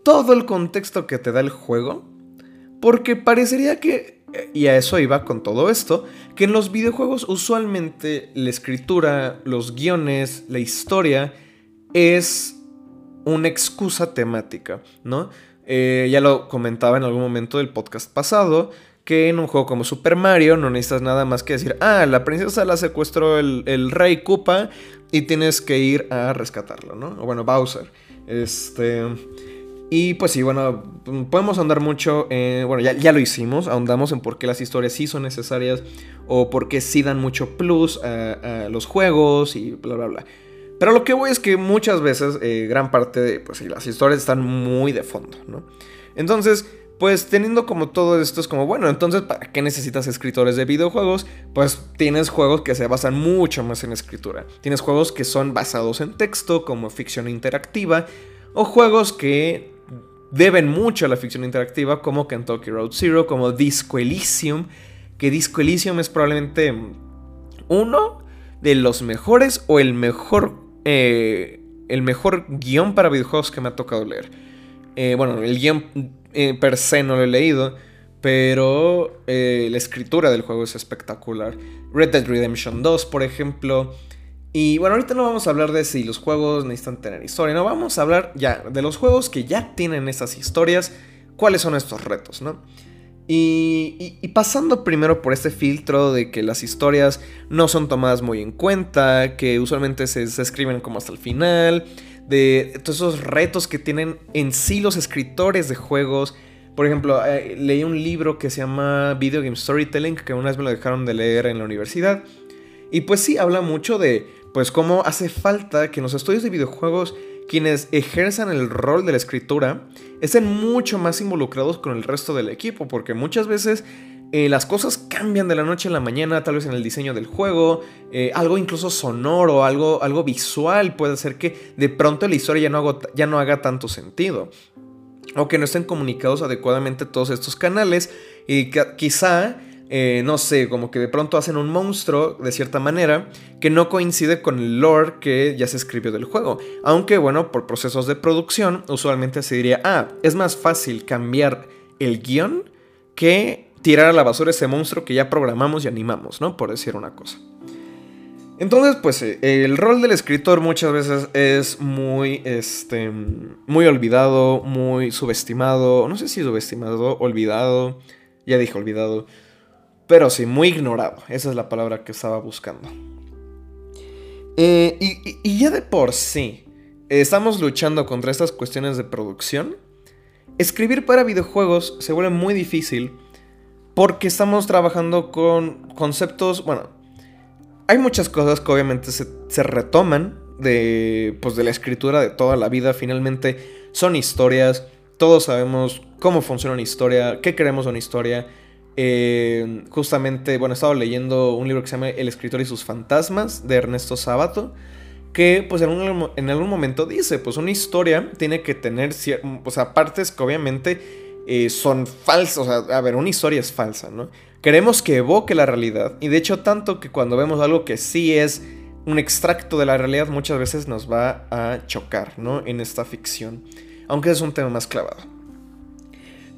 todo 0.02 0.32
el 0.32 0.44
contexto 0.44 1.06
que 1.06 1.18
te 1.18 1.32
da 1.32 1.40
el 1.40 1.50
juego. 1.50 2.04
Porque 2.80 3.16
parecería 3.16 3.80
que, 3.80 4.22
y 4.54 4.66
a 4.66 4.76
eso 4.76 4.98
iba 4.98 5.24
con 5.24 5.42
todo 5.42 5.70
esto, 5.70 6.04
que 6.36 6.44
en 6.44 6.52
los 6.52 6.70
videojuegos 6.70 7.28
usualmente 7.28 8.30
la 8.34 8.50
escritura, 8.50 9.40
los 9.44 9.74
guiones, 9.74 10.44
la 10.48 10.58
historia 10.60 11.34
es 11.92 12.57
una 13.28 13.48
excusa 13.48 14.14
temática, 14.14 14.80
¿no? 15.04 15.30
Eh, 15.66 16.08
ya 16.10 16.20
lo 16.20 16.48
comentaba 16.48 16.96
en 16.96 17.04
algún 17.04 17.20
momento 17.20 17.58
del 17.58 17.68
podcast 17.68 18.12
pasado, 18.12 18.70
que 19.04 19.28
en 19.28 19.38
un 19.38 19.46
juego 19.46 19.66
como 19.66 19.84
Super 19.84 20.16
Mario 20.16 20.56
no 20.56 20.70
necesitas 20.70 21.02
nada 21.02 21.24
más 21.24 21.42
que 21.42 21.54
decir, 21.54 21.76
ah, 21.80 22.06
la 22.06 22.24
princesa 22.24 22.64
la 22.64 22.76
secuestró 22.76 23.38
el, 23.38 23.90
rey 23.90 24.22
Koopa 24.22 24.70
y 25.12 25.22
tienes 25.22 25.60
que 25.60 25.78
ir 25.78 26.06
a 26.10 26.32
rescatarlo, 26.32 26.94
¿no? 26.94 27.16
O 27.20 27.26
bueno, 27.26 27.44
Bowser. 27.44 27.90
Este... 28.26 29.02
Y 29.90 30.14
pues 30.14 30.32
sí, 30.32 30.42
bueno, 30.42 31.00
podemos 31.30 31.58
andar 31.58 31.80
mucho, 31.80 32.26
bueno, 32.28 32.80
ya, 32.80 32.92
ya, 32.92 33.10
lo 33.10 33.20
hicimos, 33.20 33.68
ahondamos 33.68 34.12
en 34.12 34.20
por 34.20 34.36
qué 34.36 34.46
las 34.46 34.60
historias 34.60 34.92
sí 34.92 35.06
son 35.06 35.22
necesarias 35.22 35.82
o 36.26 36.50
por 36.50 36.68
qué 36.68 36.82
sí 36.82 37.02
dan 37.02 37.18
mucho 37.18 37.56
plus 37.56 37.98
a, 38.04 38.68
los 38.68 38.84
juegos 38.84 39.56
y 39.56 39.70
bla, 39.70 39.94
bla, 39.94 40.06
bla. 40.08 40.24
Pero 40.78 40.92
lo 40.92 41.04
que 41.04 41.12
voy 41.12 41.30
es 41.30 41.38
que 41.38 41.56
muchas 41.56 42.00
veces, 42.00 42.38
eh, 42.40 42.66
gran 42.68 42.90
parte 42.90 43.20
de, 43.20 43.40
pues 43.40 43.60
las 43.62 43.86
historias 43.86 44.20
están 44.20 44.40
muy 44.40 44.92
de 44.92 45.02
fondo, 45.02 45.38
¿no? 45.46 45.64
Entonces, 46.14 46.66
pues 46.98 47.26
teniendo 47.26 47.64
como 47.64 47.90
todo 47.90 48.20
esto 48.20 48.40
es 48.40 48.48
como, 48.48 48.66
bueno, 48.66 48.88
entonces, 48.88 49.22
¿para 49.22 49.52
qué 49.52 49.62
necesitas 49.62 50.06
escritores 50.06 50.56
de 50.56 50.64
videojuegos? 50.64 51.26
Pues 51.54 51.80
tienes 51.96 52.28
juegos 52.28 52.62
que 52.62 52.74
se 52.74 52.86
basan 52.88 53.14
mucho 53.14 53.62
más 53.62 53.84
en 53.84 53.92
escritura. 53.92 54.46
Tienes 54.60 54.80
juegos 54.80 55.12
que 55.12 55.24
son 55.24 55.54
basados 55.54 56.00
en 56.00 56.16
texto, 56.16 56.64
como 56.64 56.90
ficción 56.90 57.28
interactiva, 57.28 58.06
o 58.52 58.64
juegos 58.64 59.12
que 59.12 59.72
deben 60.32 60.68
mucho 60.68 61.06
a 61.06 61.08
la 61.08 61.16
ficción 61.16 61.44
interactiva, 61.44 62.02
como 62.02 62.26
Kentucky 62.26 62.70
Road 62.70 62.90
Zero, 62.92 63.26
como 63.26 63.52
Disco 63.52 63.98
Elysium, 63.98 64.66
que 65.16 65.30
Disco 65.30 65.60
Elysium 65.60 66.00
es 66.00 66.08
probablemente 66.08 66.74
uno 67.68 68.24
de 68.60 68.74
los 68.74 69.02
mejores 69.02 69.64
o 69.68 69.78
el 69.78 69.94
mejor, 69.94 70.54
eh, 70.90 71.60
el 71.88 72.00
mejor 72.00 72.46
guion 72.48 72.94
para 72.94 73.10
videojuegos 73.10 73.50
que 73.50 73.60
me 73.60 73.68
ha 73.68 73.76
tocado 73.76 74.06
leer. 74.06 74.30
Eh, 74.96 75.16
bueno, 75.18 75.42
el 75.42 75.58
guion 75.58 75.84
eh, 76.32 76.54
per 76.58 76.78
se 76.78 77.02
no 77.02 77.16
lo 77.16 77.24
he 77.24 77.26
leído, 77.26 77.76
pero 78.22 79.20
la 79.26 79.76
escritura 79.76 80.30
del 80.30 80.40
juego 80.40 80.64
es 80.64 80.74
espectacular. 80.74 81.58
Red 81.92 82.12
Dead 82.12 82.26
Redemption 82.26 82.82
2, 82.82 83.04
por 83.04 83.22
ejemplo. 83.22 83.94
Y 84.54 84.78
bueno, 84.78 84.94
ahorita 84.94 85.12
no 85.12 85.24
vamos 85.24 85.46
a 85.46 85.50
hablar 85.50 85.72
de 85.72 85.84
si 85.84 86.04
los 86.04 86.16
juegos 86.16 86.64
necesitan 86.64 87.02
tener 87.02 87.22
historia, 87.22 87.54
no, 87.54 87.64
vamos 87.64 87.98
a 87.98 88.02
hablar 88.02 88.32
ya 88.34 88.64
de 88.70 88.80
los 88.80 88.96
juegos 88.96 89.28
que 89.28 89.44
ya 89.44 89.74
tienen 89.74 90.08
esas 90.08 90.38
historias, 90.38 90.94
cuáles 91.36 91.60
son 91.60 91.74
estos 91.74 92.02
retos, 92.02 92.40
¿no? 92.40 92.62
Y, 93.30 94.26
pasando 94.32 94.84
primero 94.84 95.20
por 95.20 95.34
este 95.34 95.50
filtro 95.50 96.14
de 96.14 96.30
que 96.30 96.42
las 96.42 96.62
historias 96.62 97.20
no 97.50 97.68
son 97.68 97.86
tomadas 97.86 98.22
muy 98.22 98.40
en 98.40 98.52
cuenta, 98.52 99.36
que 99.36 99.60
usualmente 99.60 100.06
se, 100.06 100.26
se 100.28 100.40
escriben 100.40 100.80
como 100.80 100.96
hasta 100.96 101.12
el 101.12 101.18
final, 101.18 101.84
de 102.26 102.80
todos 102.82 102.96
esos 102.96 103.20
retos 103.20 103.68
que 103.68 103.78
tienen 103.78 104.18
en 104.32 104.52
sí 104.52 104.80
los 104.80 104.96
escritores 104.96 105.68
de 105.68 105.74
juegos. 105.74 106.34
Por 106.74 106.86
ejemplo, 106.86 107.22
eh, 107.26 107.54
leí 107.58 107.84
un 107.84 108.02
libro 108.02 108.38
que 108.38 108.48
se 108.48 108.62
llama 108.62 109.12
Video 109.14 109.42
Game 109.42 109.56
Storytelling, 109.56 110.16
que 110.16 110.32
una 110.32 110.48
vez 110.48 110.56
me 110.56 110.64
lo 110.64 110.70
dejaron 110.70 111.04
de 111.04 111.12
leer 111.12 111.46
en 111.46 111.58
la 111.58 111.64
universidad. 111.64 112.24
Y 112.90 113.02
pues 113.02 113.20
sí, 113.20 113.36
habla 113.36 113.60
mucho 113.60 113.98
de 113.98 114.26
pues 114.54 114.72
cómo 114.72 115.02
hace 115.04 115.28
falta 115.28 115.90
que 115.90 116.00
en 116.00 116.04
los 116.04 116.14
estudios 116.14 116.42
de 116.42 116.48
videojuegos 116.48 117.14
quienes 117.48 117.88
ejerzan 117.92 118.50
el 118.50 118.70
rol 118.70 119.04
de 119.04 119.12
la 119.12 119.18
escritura 119.18 119.88
estén 120.20 120.44
mucho 120.44 120.98
más 120.98 121.20
involucrados 121.20 121.78
con 121.78 121.96
el 121.96 122.02
resto 122.02 122.34
del 122.34 122.48
equipo, 122.48 122.86
porque 122.86 123.14
muchas 123.14 123.46
veces 123.46 123.84
eh, 124.30 124.50
las 124.50 124.66
cosas 124.66 124.98
cambian 124.98 125.48
de 125.48 125.54
la 125.54 125.62
noche 125.62 125.88
a 125.88 125.92
la 125.92 126.00
mañana, 126.00 126.44
tal 126.44 126.56
vez 126.56 126.66
en 126.66 126.72
el 126.72 126.82
diseño 126.82 127.14
del 127.14 127.26
juego, 127.26 127.80
eh, 128.12 128.30
algo 128.34 128.58
incluso 128.58 128.90
sonoro, 128.90 129.64
algo, 129.64 130.02
algo 130.02 130.22
visual 130.22 130.96
puede 130.96 131.14
hacer 131.14 131.36
que 131.36 131.72
de 131.76 131.88
pronto 131.88 132.28
la 132.28 132.34
historia 132.34 132.64
ya 132.64 132.68
no, 132.68 132.98
ya 133.14 133.26
no 133.26 133.38
haga 133.38 133.62
tanto 133.62 133.88
sentido. 133.88 134.50
O 135.34 135.48
que 135.48 135.58
no 135.58 135.64
estén 135.64 135.84
comunicados 135.84 136.42
adecuadamente 136.42 137.06
todos 137.06 137.30
estos 137.30 137.54
canales 137.54 138.10
y 138.46 138.70
quizá 138.96 139.58
eh, 139.90 140.22
no 140.24 140.36
sé, 140.36 140.68
como 140.68 140.90
que 140.90 140.98
de 140.98 141.08
pronto 141.08 141.38
hacen 141.38 141.56
un 141.56 141.68
monstruo 141.68 142.34
de 142.34 142.52
cierta 142.52 142.78
manera 142.78 143.30
que 143.60 143.70
no 143.70 143.88
coincide 143.88 144.42
con 144.42 144.58
el 144.58 144.80
lore 144.80 145.14
que 145.20 145.56
ya 145.58 145.66
se 145.66 145.78
escribió 145.78 146.12
del 146.12 146.24
juego. 146.24 146.58
Aunque 146.84 147.16
bueno, 147.16 147.50
por 147.50 147.66
procesos 147.66 148.06
de 148.06 148.14
producción, 148.14 148.84
usualmente 148.88 149.42
se 149.42 149.54
diría, 149.54 149.80
ah, 149.84 150.08
es 150.22 150.34
más 150.34 150.56
fácil 150.56 151.04
cambiar 151.06 151.68
el 151.98 152.20
guion 152.20 152.70
que 153.14 153.72
tirar 153.80 154.06
a 154.06 154.12
la 154.12 154.22
basura 154.22 154.50
ese 154.50 154.66
monstruo 154.66 155.04
que 155.04 155.14
ya 155.14 155.30
programamos 155.30 155.84
y 155.84 155.88
animamos, 155.88 156.40
¿no? 156.40 156.56
Por 156.56 156.70
decir 156.70 156.94
una 156.94 157.14
cosa. 157.14 157.38
Entonces, 158.58 158.96
pues 158.96 159.22
eh, 159.22 159.38
el 159.40 159.76
rol 159.76 160.02
del 160.02 160.10
escritor 160.10 160.60
muchas 160.60 160.92
veces 160.92 161.28
es 161.32 161.80
muy, 161.80 162.42
este, 162.44 163.10
muy 163.10 163.86
olvidado, 163.86 164.62
muy 164.64 165.12
subestimado, 165.12 166.08
no 166.08 166.16
sé 166.16 166.28
si 166.28 166.42
subestimado, 166.42 167.16
olvidado, 167.18 168.00
ya 168.46 168.58
dije 168.58 168.76
olvidado, 168.76 169.26
pero 170.08 170.30
sí, 170.30 170.46
muy 170.46 170.68
ignorado. 170.68 171.22
Esa 171.28 171.50
es 171.50 171.54
la 171.54 171.68
palabra 171.68 172.02
que 172.02 172.12
estaba 172.12 172.40
buscando. 172.40 172.88
Eh, 174.56 174.96
y, 175.44 175.58
ya 175.58 175.70
de 175.70 175.82
por 175.82 176.12
sí, 176.12 176.64
estamos 177.08 177.60
luchando 177.60 178.06
contra 178.06 178.32
estas 178.32 178.50
cuestiones 178.50 178.96
de 178.96 179.04
producción. 179.04 179.76
Escribir 180.56 181.06
para 181.06 181.22
videojuegos 181.22 181.96
se 182.00 182.12
vuelve 182.12 182.30
muy 182.30 182.54
difícil 182.54 183.12
porque 183.94 184.26
estamos 184.26 184.66
trabajando 184.66 185.30
con 185.30 185.88
conceptos, 185.94 186.64
bueno, 186.64 186.88
hay 187.86 187.98
muchas 187.98 188.28
cosas 188.28 188.60
que 188.60 188.72
obviamente 188.72 189.12
se, 189.12 189.62
retoman 189.62 190.38
de, 190.58 191.38
pues, 191.40 191.54
de 191.54 191.64
la 191.64 191.70
escritura 191.70 192.20
de 192.20 192.30
toda 192.30 192.56
la 192.56 192.68
vida. 192.68 192.94
Finalmente 192.94 193.90
son 193.92 194.16
historias, 194.16 194.86
todos 195.18 195.44
sabemos 195.44 196.02
cómo 196.18 196.42
funciona 196.42 196.72
una 196.72 196.82
historia, 196.82 197.40
qué 197.42 197.54
queremos 197.54 197.84
de 197.84 197.90
una 197.90 197.98
historia. 197.98 198.46
Eh, 199.00 199.84
justamente, 199.90 200.58
bueno, 200.58 200.72
he 200.72 200.74
estado 200.74 200.92
leyendo 200.92 201.52
un 201.52 201.68
libro 201.68 201.82
que 201.82 201.86
se 201.86 201.94
llama 201.94 202.08
El 202.08 202.26
escritor 202.26 202.60
y 202.60 202.64
sus 202.64 202.82
fantasmas 202.82 203.68
de 203.68 203.76
Ernesto 203.76 204.16
Sabato, 204.16 204.74
que 205.32 205.64
pues 205.68 205.82
en, 205.82 206.50
algún 206.50 206.68
momento 206.68 207.06
dice, 207.06 207.38
pues 207.38 207.56
una 207.58 207.70
historia 207.70 208.32
tiene 208.36 208.62
que 208.62 208.74
tener, 208.74 209.14
o 209.64 209.70
sea, 209.70 209.94
partes 209.94 210.32
que 210.32 210.42
obviamente 210.42 211.44
eh, 211.46 211.70
son 211.70 212.08
falsas, 212.08 212.66
a 212.90 213.00
ver, 213.00 213.14
una 213.14 213.28
historia 213.28 213.60
es 213.60 213.70
falsa, 213.70 214.10
¿no? 214.10 214.30
Queremos 214.62 215.00
que 215.00 215.18
evoque 215.18 215.54
la 215.54 215.64
realidad, 215.64 216.16
y 216.18 216.26
de 216.26 216.36
hecho 216.36 216.58
tanto 216.64 216.98
que 216.98 217.08
cuando 217.08 217.36
vemos 217.36 217.60
algo 217.60 217.84
que 217.84 217.98
sí 217.98 218.36
es 218.36 218.64
un 219.06 219.20
extracto 219.20 219.78
de 219.78 219.86
la 219.86 219.96
realidad, 219.96 220.26
muchas 220.26 220.58
veces 220.58 220.88
nos 220.88 221.08
va 221.08 221.46
a 221.52 221.86
chocar, 221.86 222.36
¿no? 222.36 222.66
En 222.66 222.80
esta 222.80 223.04
ficción, 223.04 223.62
aunque 224.08 224.32
es 224.32 224.40
un 224.40 224.50
tema 224.50 224.70
más 224.70 224.88
clavado. 224.88 225.37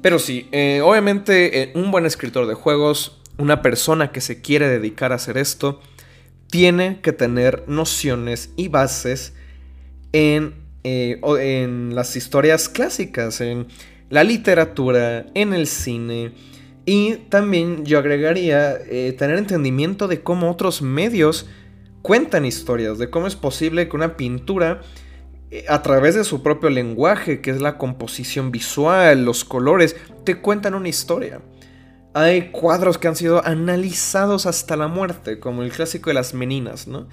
Pero 0.01 0.17
sí, 0.17 0.47
eh, 0.51 0.81
obviamente 0.83 1.61
eh, 1.61 1.71
un 1.75 1.91
buen 1.91 2.05
escritor 2.05 2.47
de 2.47 2.55
juegos, 2.55 3.19
una 3.37 3.61
persona 3.61 4.11
que 4.11 4.21
se 4.21 4.41
quiere 4.41 4.67
dedicar 4.67 5.11
a 5.11 5.15
hacer 5.15 5.37
esto, 5.37 5.79
tiene 6.49 6.99
que 7.01 7.13
tener 7.13 7.63
nociones 7.67 8.51
y 8.57 8.67
bases 8.67 9.33
en, 10.11 10.55
eh, 10.83 11.21
en 11.39 11.95
las 11.95 12.15
historias 12.15 12.67
clásicas, 12.67 13.41
en 13.41 13.67
la 14.09 14.23
literatura, 14.23 15.27
en 15.35 15.53
el 15.53 15.67
cine. 15.67 16.33
Y 16.85 17.13
también 17.29 17.85
yo 17.85 17.99
agregaría 17.99 18.79
tener 19.17 19.37
entendimiento 19.37 20.07
de 20.07 20.23
cómo 20.23 20.49
otros 20.49 20.81
medios 20.81 21.47
cuentan 22.01 22.43
historias, 22.43 22.97
de 22.97 23.11
cómo 23.11 23.27
es 23.27 23.35
posible 23.35 23.87
que 23.87 23.95
una 23.95 24.17
pintura 24.17 24.81
a 25.67 25.81
través 25.81 26.15
de 26.15 26.23
su 26.23 26.41
propio 26.41 26.69
lenguaje, 26.69 27.41
que 27.41 27.51
es 27.51 27.61
la 27.61 27.77
composición 27.77 28.51
visual, 28.51 29.25
los 29.25 29.43
colores, 29.43 29.95
te 30.23 30.39
cuentan 30.39 30.75
una 30.75 30.89
historia. 30.89 31.41
Hay 32.13 32.51
cuadros 32.51 32.97
que 32.97 33.07
han 33.07 33.15
sido 33.15 33.45
analizados 33.45 34.45
hasta 34.45 34.75
la 34.75 34.87
muerte, 34.87 35.39
como 35.39 35.63
el 35.63 35.71
clásico 35.71 36.09
de 36.09 36.13
las 36.13 36.33
meninas, 36.33 36.87
¿no? 36.87 37.07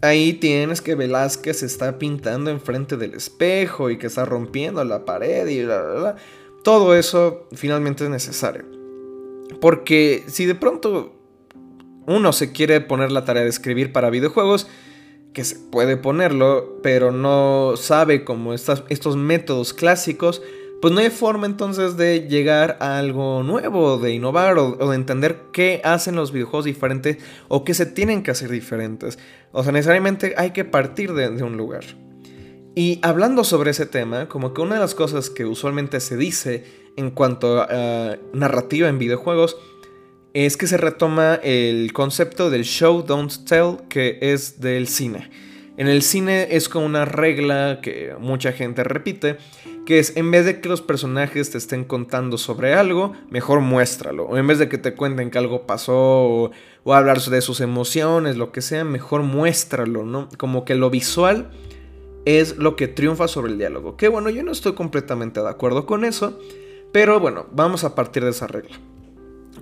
Ahí 0.00 0.32
tienes 0.32 0.80
que 0.80 0.94
Velázquez 0.94 1.62
está 1.62 1.98
pintando 1.98 2.50
enfrente 2.50 2.96
del 2.96 3.14
espejo 3.14 3.88
y 3.88 3.98
que 3.98 4.08
está 4.08 4.24
rompiendo 4.24 4.82
la 4.84 5.04
pared 5.04 5.46
y 5.46 5.64
bla, 5.64 5.82
bla, 5.82 5.94
bla. 5.94 6.16
Todo 6.64 6.94
eso 6.96 7.46
finalmente 7.52 8.04
es 8.04 8.10
necesario. 8.10 8.64
Porque 9.60 10.24
si 10.26 10.44
de 10.44 10.54
pronto 10.54 11.14
uno 12.06 12.32
se 12.32 12.52
quiere 12.52 12.80
poner 12.80 13.12
la 13.12 13.24
tarea 13.24 13.44
de 13.44 13.48
escribir 13.48 13.92
para 13.92 14.10
videojuegos, 14.10 14.66
que 15.32 15.44
se 15.44 15.56
puede 15.56 15.96
ponerlo, 15.96 16.78
pero 16.82 17.10
no 17.10 17.74
sabe 17.76 18.24
como 18.24 18.52
estos 18.54 19.16
métodos 19.16 19.72
clásicos, 19.72 20.42
pues 20.80 20.92
no 20.92 21.00
hay 21.00 21.10
forma 21.10 21.46
entonces 21.46 21.96
de 21.96 22.26
llegar 22.28 22.76
a 22.80 22.98
algo 22.98 23.42
nuevo, 23.42 23.98
de 23.98 24.12
innovar 24.12 24.58
o, 24.58 24.90
de 24.90 24.96
entender 24.96 25.38
qué 25.52 25.80
hacen 25.84 26.16
los 26.16 26.32
videojuegos 26.32 26.64
diferentes 26.64 27.18
o 27.48 27.64
qué 27.64 27.72
se 27.72 27.86
tienen 27.86 28.22
que 28.22 28.32
hacer 28.32 28.50
diferentes. 28.50 29.18
O 29.52 29.62
sea, 29.62 29.72
necesariamente 29.72 30.34
hay 30.36 30.50
que 30.50 30.64
partir 30.64 31.12
de, 31.14 31.30
de 31.30 31.42
un 31.44 31.56
lugar. 31.56 31.84
Y 32.74 32.98
hablando 33.02 33.44
sobre 33.44 33.70
ese 33.70 33.86
tema, 33.86 34.28
como 34.28 34.54
que 34.54 34.60
una 34.60 34.74
de 34.74 34.80
las 34.80 34.94
cosas 34.94 35.30
que 35.30 35.44
usualmente 35.44 36.00
se 36.00 36.16
dice 36.16 36.64
en 36.96 37.10
cuanto 37.10 37.60
a 37.60 38.16
narrativa 38.32 38.88
en 38.88 38.98
videojuegos 38.98 39.56
es 40.34 40.56
que 40.56 40.66
se 40.66 40.76
retoma 40.76 41.34
el 41.42 41.92
concepto 41.92 42.50
del 42.50 42.64
show, 42.64 43.02
don't 43.02 43.44
tell, 43.44 43.76
que 43.88 44.18
es 44.20 44.60
del 44.60 44.88
cine. 44.88 45.30
En 45.76 45.88
el 45.88 46.02
cine 46.02 46.48
es 46.50 46.68
como 46.68 46.86
una 46.86 47.04
regla 47.04 47.80
que 47.82 48.14
mucha 48.18 48.52
gente 48.52 48.84
repite, 48.84 49.38
que 49.86 49.98
es 49.98 50.16
en 50.16 50.30
vez 50.30 50.44
de 50.44 50.60
que 50.60 50.68
los 50.68 50.82
personajes 50.82 51.50
te 51.50 51.58
estén 51.58 51.84
contando 51.84 52.38
sobre 52.38 52.74
algo, 52.74 53.14
mejor 53.30 53.60
muéstralo. 53.60 54.24
O 54.24 54.36
en 54.36 54.46
vez 54.46 54.58
de 54.58 54.68
que 54.68 54.78
te 54.78 54.94
cuenten 54.94 55.30
que 55.30 55.38
algo 55.38 55.66
pasó 55.66 55.94
o, 55.96 56.50
o 56.84 56.94
hablar 56.94 57.20
de 57.20 57.40
sus 57.40 57.60
emociones, 57.60 58.36
lo 58.36 58.52
que 58.52 58.60
sea, 58.60 58.84
mejor 58.84 59.22
muéstralo, 59.22 60.04
¿no? 60.04 60.28
Como 60.36 60.64
que 60.64 60.74
lo 60.74 60.90
visual 60.90 61.50
es 62.24 62.56
lo 62.58 62.76
que 62.76 62.86
triunfa 62.86 63.26
sobre 63.26 63.52
el 63.52 63.58
diálogo. 63.58 63.96
Que 63.96 64.08
bueno, 64.08 64.30
yo 64.30 64.42
no 64.42 64.52
estoy 64.52 64.74
completamente 64.74 65.40
de 65.40 65.48
acuerdo 65.48 65.86
con 65.86 66.04
eso, 66.04 66.38
pero 66.92 67.18
bueno, 67.18 67.46
vamos 67.52 67.84
a 67.84 67.94
partir 67.94 68.24
de 68.24 68.30
esa 68.30 68.46
regla. 68.46 68.78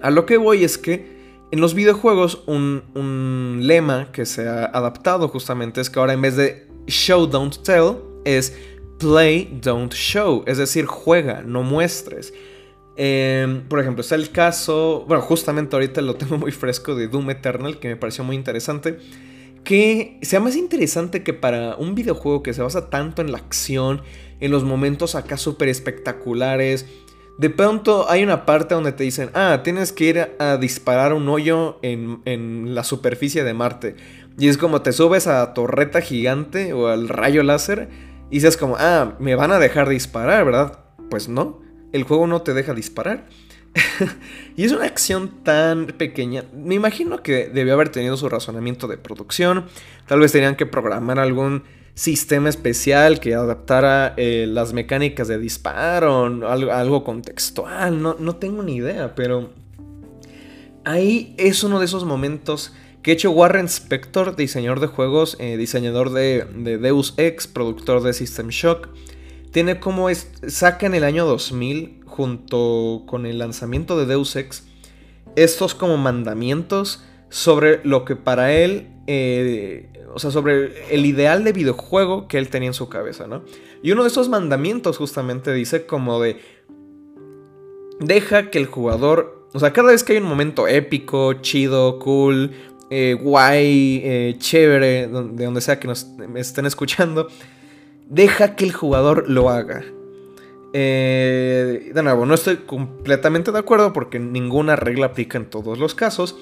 A 0.03 0.11
lo 0.11 0.27
que 0.27 0.37
voy 0.37 0.65
es 0.65 0.79
que 0.79 1.21
en 1.51 1.61
los 1.61 1.75
videojuegos 1.75 2.43
un, 2.47 3.61
lema 3.63 4.13
que 4.13 4.25
se 4.25 4.49
ha 4.49 4.65
adaptado 4.67 5.29
justamente 5.29 5.81
es 5.81 5.91
que 5.91 5.99
ahora 5.99 6.13
en 6.13 6.23
vez 6.23 6.37
de 6.37 6.69
show, 6.87 7.27
don't 7.27 7.57
tell, 7.63 7.97
es 8.25 8.57
play, 8.99 9.59
don't 9.63 9.93
show. 9.93 10.45
Es 10.47 10.59
decir, 10.59 10.87
juega, 10.87 11.43
no 11.43 11.63
muestres. 11.63 12.33
Em, 12.97 13.67
por 13.67 13.81
ejemplo, 13.81 14.03
está 14.03 14.15
el 14.15 14.31
caso, 14.31 15.05
bueno, 15.09 15.23
justamente 15.23 15.75
ahorita 15.75 16.01
lo 16.03 16.15
tengo 16.17 16.39
muy 16.39 16.53
fresco 16.53 16.95
de 16.95 17.09
Doom 17.09 17.31
Eternal, 17.31 17.79
que 17.79 17.89
me 17.89 17.97
pareció 17.97 18.25
muy 18.25 18.37
interesante. 18.37 18.99
Que 19.65 20.19
sea 20.23 20.41
más 20.41 20.57
interesante 20.57 21.23
que 21.23 21.35
para 21.35 21.77
un 21.77 21.95
videojuego 21.95 22.43
que 22.43 22.55
se 22.55 22.63
basa 22.63 22.89
tanto 22.89 23.23
en 23.23 23.33
la 23.33 23.39
acción, 23.39 24.03
en 24.41 24.51
los 24.51 24.65
momentos 24.65 25.15
acá 25.15 25.37
súper 25.37 25.69
espectaculares, 25.69 26.87
de 27.41 27.49
pronto 27.49 28.05
hay 28.11 28.23
una 28.23 28.45
parte 28.45 28.75
donde 28.75 28.93
te 28.93 29.03
dicen, 29.03 29.31
ah, 29.33 29.61
tienes 29.65 29.93
que 29.93 30.05
ir 30.05 30.31
a 30.39 30.59
disparar 30.59 31.15
un 31.15 31.27
hoyo 31.27 31.79
en, 31.81 32.75
la 32.75 32.85
superficie 32.85 33.45
de 33.45 33.55
Marte. 33.55 33.97
Y 34.39 34.49
es 34.49 34.59
como 34.59 34.83
te 34.83 34.93
subes 34.93 35.27
a 35.27 35.39
la 35.39 35.55
torreta 35.55 36.03
gigante 36.03 36.75
o 36.75 36.89
al 36.89 37.09
rayo 37.09 37.43
láser 37.43 37.89
y 38.29 38.35
dices 38.35 38.59
como, 38.59 38.77
ah, 38.79 39.15
me 39.21 39.37
van 39.37 39.53
a 39.53 39.59
dejar 39.59 39.89
disparar, 39.89 40.45
¿verdad? 40.45 40.81
Pues 41.09 41.31
no, 41.31 41.63
el 41.93 42.03
juego 42.03 42.27
no 42.27 42.43
te 42.43 42.53
deja 42.53 42.75
disparar. 42.75 43.27
y 44.55 44.65
es 44.65 44.73
una 44.73 44.85
acción 44.85 45.43
tan 45.43 45.87
pequeña. 45.87 46.45
Me 46.53 46.75
imagino 46.75 47.23
que 47.23 47.49
debió 47.49 47.73
haber 47.73 47.89
tenido 47.89 48.19
su 48.19 48.29
razonamiento 48.29 48.87
de 48.87 48.99
producción. 48.99 49.65
Tal 50.07 50.21
vez 50.21 50.33
tenían 50.33 50.57
que 50.57 50.67
programar 50.67 51.19
algún 51.19 51.63
sistema 52.01 52.49
especial 52.49 53.21
que 53.21 53.35
adaptara 53.35 54.15
eh, 54.17 54.47
las 54.49 54.73
mecánicas 54.73 55.29
de 55.29 55.37
disparo, 55.39 56.25
algo, 56.49 56.73
algo 56.73 57.05
contextual, 57.05 58.01
no, 58.01 58.17
no 58.19 58.37
tengo 58.37 58.63
ni 58.63 58.77
idea, 58.77 59.15
pero 59.15 59.51
ahí 60.87 61.35
es 61.37 61.63
uno 61.63 61.79
de 61.79 61.85
esos 61.85 62.07
momentos 62.07 62.73
Que 63.03 63.13
hecho 63.13 63.31
Warren 63.33 63.67
Spector, 63.67 64.35
diseñador 64.35 64.81
de 64.81 64.87
juegos, 64.87 65.37
eh, 65.41 65.59
diseñador 65.59 66.11
de, 66.11 66.47
Deus 66.81 67.13
Ex, 67.19 67.47
productor 67.47 68.03
de 68.03 68.15
System 68.15 68.49
Shock, 68.49 68.89
tiene 69.53 69.79
como 69.79 70.09
saca 70.15 70.87
en 70.87 70.95
el 70.95 71.05
año 71.05 71.27
2000, 71.27 72.01
junto 72.07 73.03
con 73.07 73.27
el 73.27 73.39
lanzamiento 73.39 73.99
de 73.99 74.07
Deus 74.07 74.37
Ex, 74.37 74.65
estos 75.37 75.75
como 75.75 75.99
mandamientos 75.99 77.05
sobre 77.29 77.81
lo 77.85 78.07
que 78.07 78.17
para 78.17 78.55
él, 78.55 78.89
eh, 79.07 80.00
o 80.13 80.19
sea, 80.19 80.31
sobre 80.31 80.95
el 80.95 81.07
ideal 81.07 81.45
de 81.45 81.53
videojuego 81.53 82.29
que 82.29 82.39
él 82.39 82.49
tenía 82.49 82.69
en 82.69 82.75
su 82.75 82.89
cabeza, 82.89 83.27
¿no? 83.27 83.43
Y 83.83 83.93
uno 83.93 84.03
de 84.03 84.09
esos 84.09 84.29
mandamientos 84.29 84.99
justamente 84.99 85.53
dice 85.53 85.87
como 85.87 86.21
de, 86.21 86.37
deja 88.01 88.51
que 88.51 88.59
el 88.59 88.67
jugador, 88.67 89.47
o 89.53 89.59
sea, 89.59 89.73
cada 89.73 89.93
vez 89.93 90.05
que 90.05 90.15
hay 90.15 90.19
un 90.19 90.29
momento 90.29 90.69
épico, 90.69 91.35
chido, 91.35 91.99
cool, 91.99 92.51
eh, 92.91 93.17
guay, 93.21 94.01
eh, 94.05 94.35
chévere, 94.39 95.09
de 95.09 95.45
donde 95.45 95.61
sea 95.61 95.79
que 95.79 95.89
nos 95.89 96.07
estén 96.35 96.67
escuchando, 96.67 97.29
deja 98.09 98.57
que 98.57 98.65
el 98.65 98.73
jugador 98.73 99.29
lo 99.29 99.51
haga. 99.51 99.85
de 100.73 102.01
nuevo, 102.03 102.27
no 102.27 102.35
estoy 102.35 102.59
completamente 102.59 103.51
de 103.51 103.59
acuerdo 103.59 103.93
porque 103.93 104.19
ninguna 104.19 104.77
regla 104.77 105.07
aplica 105.07 105.37
en 105.37 105.47
todos 105.47 105.79
los 105.79 105.95
casos, 105.95 106.37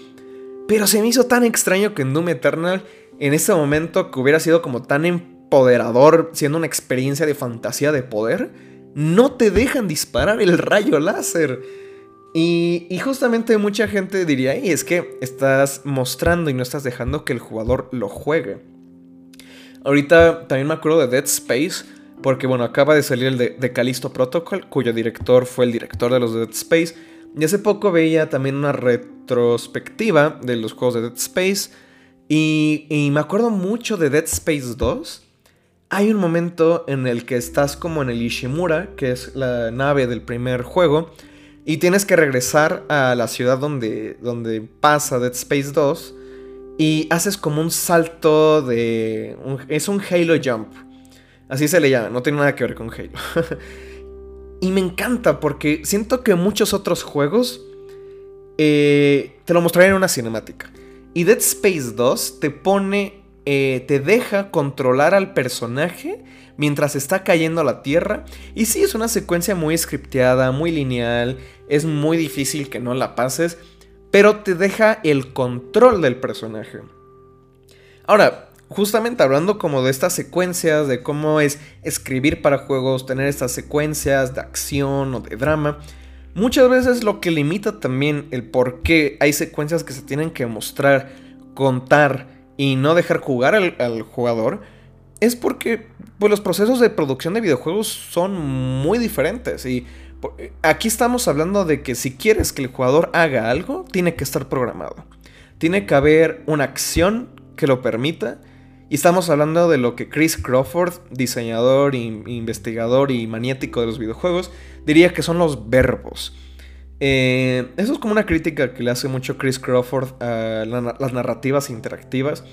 pero 0.69 0.87
se 0.87 1.01
me 1.01 1.09
hizo 1.09 1.25
tan 1.25 1.45
extraño 1.45 1.95
que 1.95 2.03
en 2.03 2.13
Doom 2.13 2.29
Eternal, 2.29 2.83
en 3.21 3.35
ese 3.35 3.55
momento 3.55 4.11
que 4.11 4.21
hubiera 4.21 4.41
sido 4.41 4.63
como 4.63 4.83
tan 4.83 5.05
empoderador, 5.05 6.31
siendo 6.35 6.59
una 6.59 6.67
experiencia 6.67 7.27
de 7.27 7.35
fantasía 7.35 7.93
de 7.93 8.03
poder, 8.03 8.51
no 8.95 9.33
te 9.33 9.51
dejan 9.51 9.89
disparar 9.89 10.41
el 10.41 10.59
rayo 10.59 10.99
láser. 11.01 11.61
Y, 12.35 13.01
justamente 13.03 13.57
mucha 13.59 13.89
gente 13.89 14.25
diría, 14.25 14.57
y 14.57 14.71
es 14.71 14.85
que 14.85 15.19
estás 15.21 15.83
mostrando 15.85 16.51
y 16.51 16.55
no 16.55 16.63
estás 16.63 16.85
dejando 16.85 17.25
que 17.25 17.33
el 17.33 17.39
jugador 17.39 17.89
lo 17.93 18.09
juegue. 18.09 18.59
Ahorita 19.85 20.47
también 20.47 20.69
me 20.69 20.75
acuerdo 20.75 21.01
de 21.01 21.09
Dead 21.09 21.25
Space, 21.25 21.85
porque 22.23 22.47
bueno, 22.47 22.65
acaba 22.65 22.95
de 22.95 23.03
salir 23.03 23.27
el 23.27 23.39
de, 23.39 23.51
de 23.51 24.11
Protocol, 24.13 24.69
cuyo 24.69 24.93
director 24.93 25.47
fue 25.47 25.65
el 25.65 25.73
director 25.73 26.13
de 26.13 26.21
los 26.21 26.35
Dead 26.35 26.51
Space. 26.51 26.95
Y 27.37 27.45
hace 27.45 27.59
poco 27.59 27.93
veía 27.93 28.29
también 28.29 28.57
una 28.57 28.73
retrospectiva 28.73 30.39
de 30.43 30.57
los 30.57 30.75
juegos 30.75 30.95
de 30.95 31.03
Dead 31.03 31.17
Space. 31.17 31.71
Y, 32.29 33.09
me 33.13 33.21
acuerdo 33.21 33.51
mucho 33.51 33.97
de 33.97 34.11
Dead 34.11 34.25
Space 34.25 34.75
2. 34.77 35.25
Hay 35.91 36.11
un 36.11 36.19
momento 36.19 36.85
en 36.87 37.07
el 37.07 37.25
que 37.25 37.37
estás 37.37 37.77
como 37.77 38.03
en 38.03 38.11
el 38.11 38.21
Ishimura, 38.21 38.91
que 38.97 39.13
es 39.13 39.35
la 39.35 39.71
nave 39.71 40.07
del 40.07 40.21
primer 40.21 40.63
juego. 40.63 41.11
Y 41.65 41.79
tienes 41.79 42.05
que 42.05 42.17
regresar 42.17 42.85
a 42.89 43.15
la 43.15 43.29
ciudad 43.29 43.59
donde, 43.59 44.19
donde 44.23 44.61
pasa 44.61 45.19
Dead 45.19 45.33
Space 45.33 45.73
2. 45.73 46.15
Y 46.79 47.09
haces 47.11 47.37
como 47.37 47.61
un 47.61 47.71
salto 47.71 48.63
de... 48.63 49.37
es 49.69 49.89
un 49.89 50.01
Halo 50.01 50.35
Jump. 50.43 50.69
Así 51.49 51.67
se 51.67 51.81
le 51.81 51.89
llama, 51.89 52.11
no 52.11 52.23
tiene 52.23 52.39
nada 52.39 52.55
que 52.55 52.65
ver 52.65 52.75
con 52.75 52.91
Halo. 52.93 53.11
Y 54.61 54.71
me 54.73 54.81
encanta 54.81 55.39
porque 55.39 55.83
siento 55.85 56.25
que 56.25 56.35
muchos 56.35 56.75
otros 56.75 57.05
juegos 57.05 57.61
eh, 58.59 59.39
te 59.45 59.55
lo 59.55 59.61
mostrarían 59.61 59.93
en 59.93 59.97
una 59.97 60.09
cinemática. 60.09 60.71
Y 61.15 61.25
Dead 61.25 61.39
Space 61.39 61.93
2 61.95 62.41
te 62.41 62.51
pone, 62.51 63.23
eh, 63.45 63.85
te 63.89 64.01
deja 64.01 64.51
controlar 64.51 65.15
al 65.15 65.35
personaje 65.35 66.25
mientras 66.57 66.97
está 66.97 67.25
cayendo 67.25 67.63
a 67.63 67.65
la 67.65 67.83
tierra. 67.83 68.25
Y 68.55 68.67
sí, 68.67 68.83
es 68.83 68.95
una 68.95 69.09
secuencia 69.09 69.55
muy 69.55 69.77
scripteada, 69.79 70.53
muy 70.53 70.71
lineal, 70.71 71.39
es 71.69 71.87
muy 71.87 72.17
difícil 72.17 72.69
que 72.69 72.81
no 72.81 72.95
la 72.95 73.15
pases, 73.15 73.59
pero 74.11 74.37
te 74.41 74.55
deja 74.55 75.01
el 75.05 75.33
control 75.33 76.03
del 76.03 76.17
personaje. 76.17 76.81
Ahora, 78.07 78.51
justamente 78.69 79.23
hablando 79.23 79.59
como 79.59 79.83
de 79.83 79.91
estas 79.91 80.13
secuencias, 80.13 80.89
de 80.89 81.03
cómo 81.03 81.41
es 81.41 81.59
escribir 81.83 82.43
para 82.43 82.59
juegos, 82.59 83.07
tener 83.07 83.27
estas 83.27 83.53
secuencias 83.53 84.35
de 84.35 84.41
acción 84.41 85.15
o 85.15 85.21
de 85.21 85.37
drama, 85.37 85.79
muchas 86.39 86.69
veces 86.71 87.05
lo 87.05 87.21
que 87.21 87.31
limita 87.31 87.81
también 87.81 88.29
el 88.31 88.45
por 88.45 88.83
qué 88.83 89.17
hay 89.21 89.33
secuencias 89.33 89.85
que 89.85 89.93
se 89.93 90.03
tienen 90.03 90.31
que 90.31 90.47
mostrar, 90.47 91.11
contar 91.55 92.29
y 92.57 92.77
no 92.77 92.95
dejar 92.95 93.19
jugar 93.19 93.55
al, 93.55 94.03
jugador, 94.03 94.63
es 95.21 95.37
porque 95.37 95.87
pues, 96.19 96.31
los 96.31 96.41
procesos 96.41 96.81
de 96.81 96.91
producción 96.91 97.35
de 97.35 97.41
videojuegos 97.41 97.89
son 97.89 98.35
muy 98.37 98.99
diferentes 98.99 99.67
y 99.67 99.87
aquí 100.63 100.89
estamos 100.89 101.29
hablando 101.29 101.65
de 101.65 101.83
que 101.83 101.95
si 101.95 102.17
quieres 102.17 102.53
que 102.53 102.63
el 102.63 102.69
jugador 102.69 103.11
haga 103.13 103.51
algo, 103.51 103.85
tiene 103.91 104.15
que 104.15 104.25
estar 104.25 104.49
programado. 104.49 104.97
Tiene 105.59 105.87
que 105.87 105.95
haber 105.95 106.43
una 106.47 106.65
acción 106.65 107.29
que 107.57 107.67
lo 107.67 107.83
permita 107.83 108.41
y 108.91 108.95
estamos 108.95 109.29
hablando 109.29 109.69
de 109.69 109.79
lo 109.79 109.97
que 109.97 110.09
Chris 110.09 110.37
Crawford, 110.37 110.95
diseñador, 111.11 111.95
investigador 111.95 113.11
y 113.11 113.27
maniático 113.27 113.81
de 113.81 113.87
los 113.87 113.99
videojuegos, 113.99 114.51
diría 114.87 115.13
que 115.13 115.23
son 115.23 115.39
los 115.39 115.69
verbos. 115.69 116.35
Eh, 117.01 117.69
eso 117.77 117.93
es 117.93 117.99
como 117.99 118.13
una 118.13 118.27
crítica 118.27 118.75
que 118.75 118.83
le 118.83 118.91
hace 118.91 119.09
mucho 119.09 119.37
Chris 119.37 119.59
Crawford 119.59 120.23
a 120.23 120.65
las 120.65 121.13
narrativas 121.13 121.71
interactivas. 121.71 122.45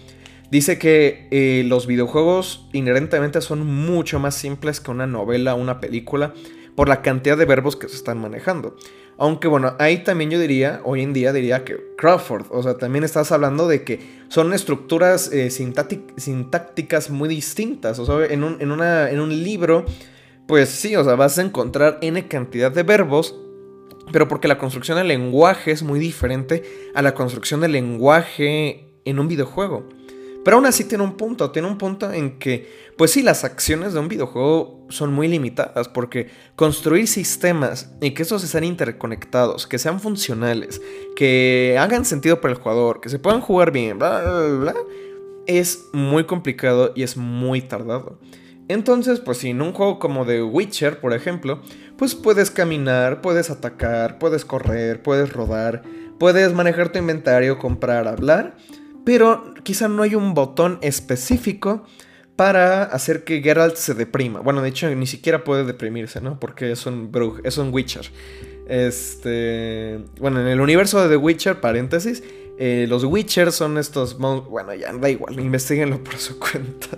Dice 0.51 0.77
que 0.77 1.27
eh, 1.31 1.63
los 1.65 1.87
videojuegos 1.87 2.67
inherentemente 2.73 3.41
son 3.41 3.65
mucho 3.65 4.19
más 4.19 4.35
simples 4.35 4.79
que 4.79 4.91
una 4.91 5.07
novela 5.07 5.55
o 5.55 5.57
una 5.57 5.79
película 5.79 6.33
por 6.75 6.89
la 6.89 7.01
cantidad 7.01 7.37
de 7.37 7.45
verbos 7.45 7.75
que 7.75 7.87
se 7.87 7.95
están 7.95 8.19
manejando. 8.19 8.75
Aunque 9.17 9.47
bueno, 9.47 9.75
ahí 9.79 10.03
también 10.03 10.29
yo 10.29 10.39
diría, 10.39 10.81
hoy 10.83 11.01
en 11.01 11.13
día 11.13 11.31
diría 11.31 11.63
que 11.63 11.77
Crawford, 11.97 12.47
o 12.49 12.61
sea, 12.61 12.77
también 12.77 13.05
estás 13.05 13.31
hablando 13.31 13.67
de 13.67 13.83
que 13.83 13.99
son 14.27 14.53
estructuras 14.53 15.31
eh, 15.31 15.49
sintácticas 15.49 17.09
muy 17.09 17.29
distintas. 17.29 17.97
O 17.99 18.05
sea, 18.05 18.25
en 18.25 18.43
un, 18.43 18.61
en, 18.61 18.71
en 18.71 19.19
un 19.19 19.43
libro, 19.43 19.85
pues 20.47 20.69
sí, 20.69 20.95
o 20.97 21.03
sea, 21.03 21.15
vas 21.15 21.37
a 21.37 21.43
encontrar 21.43 21.99
n 22.01 22.27
cantidad 22.27 22.71
de 22.71 22.83
verbos, 22.83 23.35
pero 24.11 24.27
porque 24.27 24.49
la 24.49 24.57
construcción 24.57 24.97
del 24.97 25.07
lenguaje 25.07 25.71
es 25.71 25.81
muy 25.81 25.97
diferente 25.97 26.63
a 26.93 27.01
la 27.01 27.13
construcción 27.13 27.61
del 27.61 27.71
lenguaje 27.71 28.89
en 29.05 29.19
un 29.19 29.29
videojuego. 29.29 29.87
Pero 30.45 30.57
aún 30.57 30.67
así 30.67 30.83
tiene 30.83 31.03
un 31.03 31.17
punto, 31.17 31.49
tiene 31.49 31.67
un 31.67 31.79
punto 31.79 32.13
en 32.13 32.37
que, 32.37 32.71
pues 32.99 33.09
sí, 33.09 33.23
las 33.23 33.43
acciones 33.43 33.93
de 33.93 33.99
un 33.99 34.07
videojuego 34.07 34.85
son 34.89 35.11
muy 35.11 35.27
limitadas, 35.27 35.89
porque 35.89 36.29
construir 36.55 37.07
sistemas 37.07 37.91
y 37.99 38.11
que 38.11 38.21
estos 38.21 38.43
estén 38.43 38.63
interconectados, 38.63 39.65
que 39.65 39.79
sean 39.79 39.99
funcionales, 39.99 40.83
que 41.15 41.77
hagan 41.79 42.05
sentido 42.05 42.41
para 42.41 42.53
el 42.53 42.59
jugador, 42.59 43.01
que 43.01 43.09
se 43.09 43.17
puedan 43.17 43.41
jugar 43.41 43.71
bien, 43.71 43.97
bla, 43.97 44.21
bla, 44.21 44.57
bla, 44.59 44.75
es 45.47 45.85
muy 45.93 46.25
complicado 46.25 46.93
y 46.95 47.01
es 47.01 47.17
muy 47.17 47.63
tardado. 47.63 48.19
Entonces, 48.67 49.21
pues 49.21 49.39
si 49.39 49.49
en 49.49 49.63
un 49.63 49.73
juego 49.73 49.97
como 49.97 50.27
The 50.27 50.43
Witcher, 50.43 50.99
por 50.99 51.13
ejemplo, 51.13 51.59
pues 51.97 52.13
puedes 52.13 52.51
caminar, 52.51 53.21
puedes 53.21 53.49
atacar, 53.49 54.19
puedes 54.19 54.45
correr, 54.45 55.01
puedes 55.01 55.33
rodar, 55.33 55.81
puedes 56.19 56.53
manejar 56.53 56.91
tu 56.91 56.99
inventario, 56.99 57.57
comprar, 57.57 58.07
hablar 58.07 58.57
pero 59.05 59.53
quizá 59.63 59.87
no 59.87 60.03
hay 60.03 60.15
un 60.15 60.33
botón 60.33 60.79
específico 60.81 61.85
para 62.35 62.83
hacer 62.83 63.23
que 63.23 63.41
Geralt 63.41 63.75
se 63.75 63.93
deprima. 63.93 64.41
Bueno, 64.41 64.61
de 64.61 64.69
hecho, 64.69 64.93
ni 64.93 65.07
siquiera 65.07 65.43
puede 65.43 65.63
deprimirse, 65.63 66.19
¿no? 66.19 66.39
Porque 66.39 66.71
es 66.71 66.85
un 66.85 67.11
Brug, 67.11 67.39
es 67.45 67.57
un 67.57 67.73
Witcher. 67.73 68.09
Este. 68.67 69.99
Bueno, 70.19 70.41
en 70.41 70.47
el 70.47 70.59
universo 70.59 71.01
de 71.01 71.09
The 71.09 71.17
Witcher, 71.17 71.61
paréntesis, 71.61 72.23
eh, 72.57 72.87
los 72.89 73.03
Witchers 73.03 73.55
son 73.55 73.77
estos. 73.77 74.17
Bueno, 74.17 74.73
ya 74.73 74.91
da 74.93 75.09
igual, 75.09 75.39
investiguenlo 75.39 76.03
por 76.03 76.17
su 76.17 76.37
cuenta. 76.39 76.97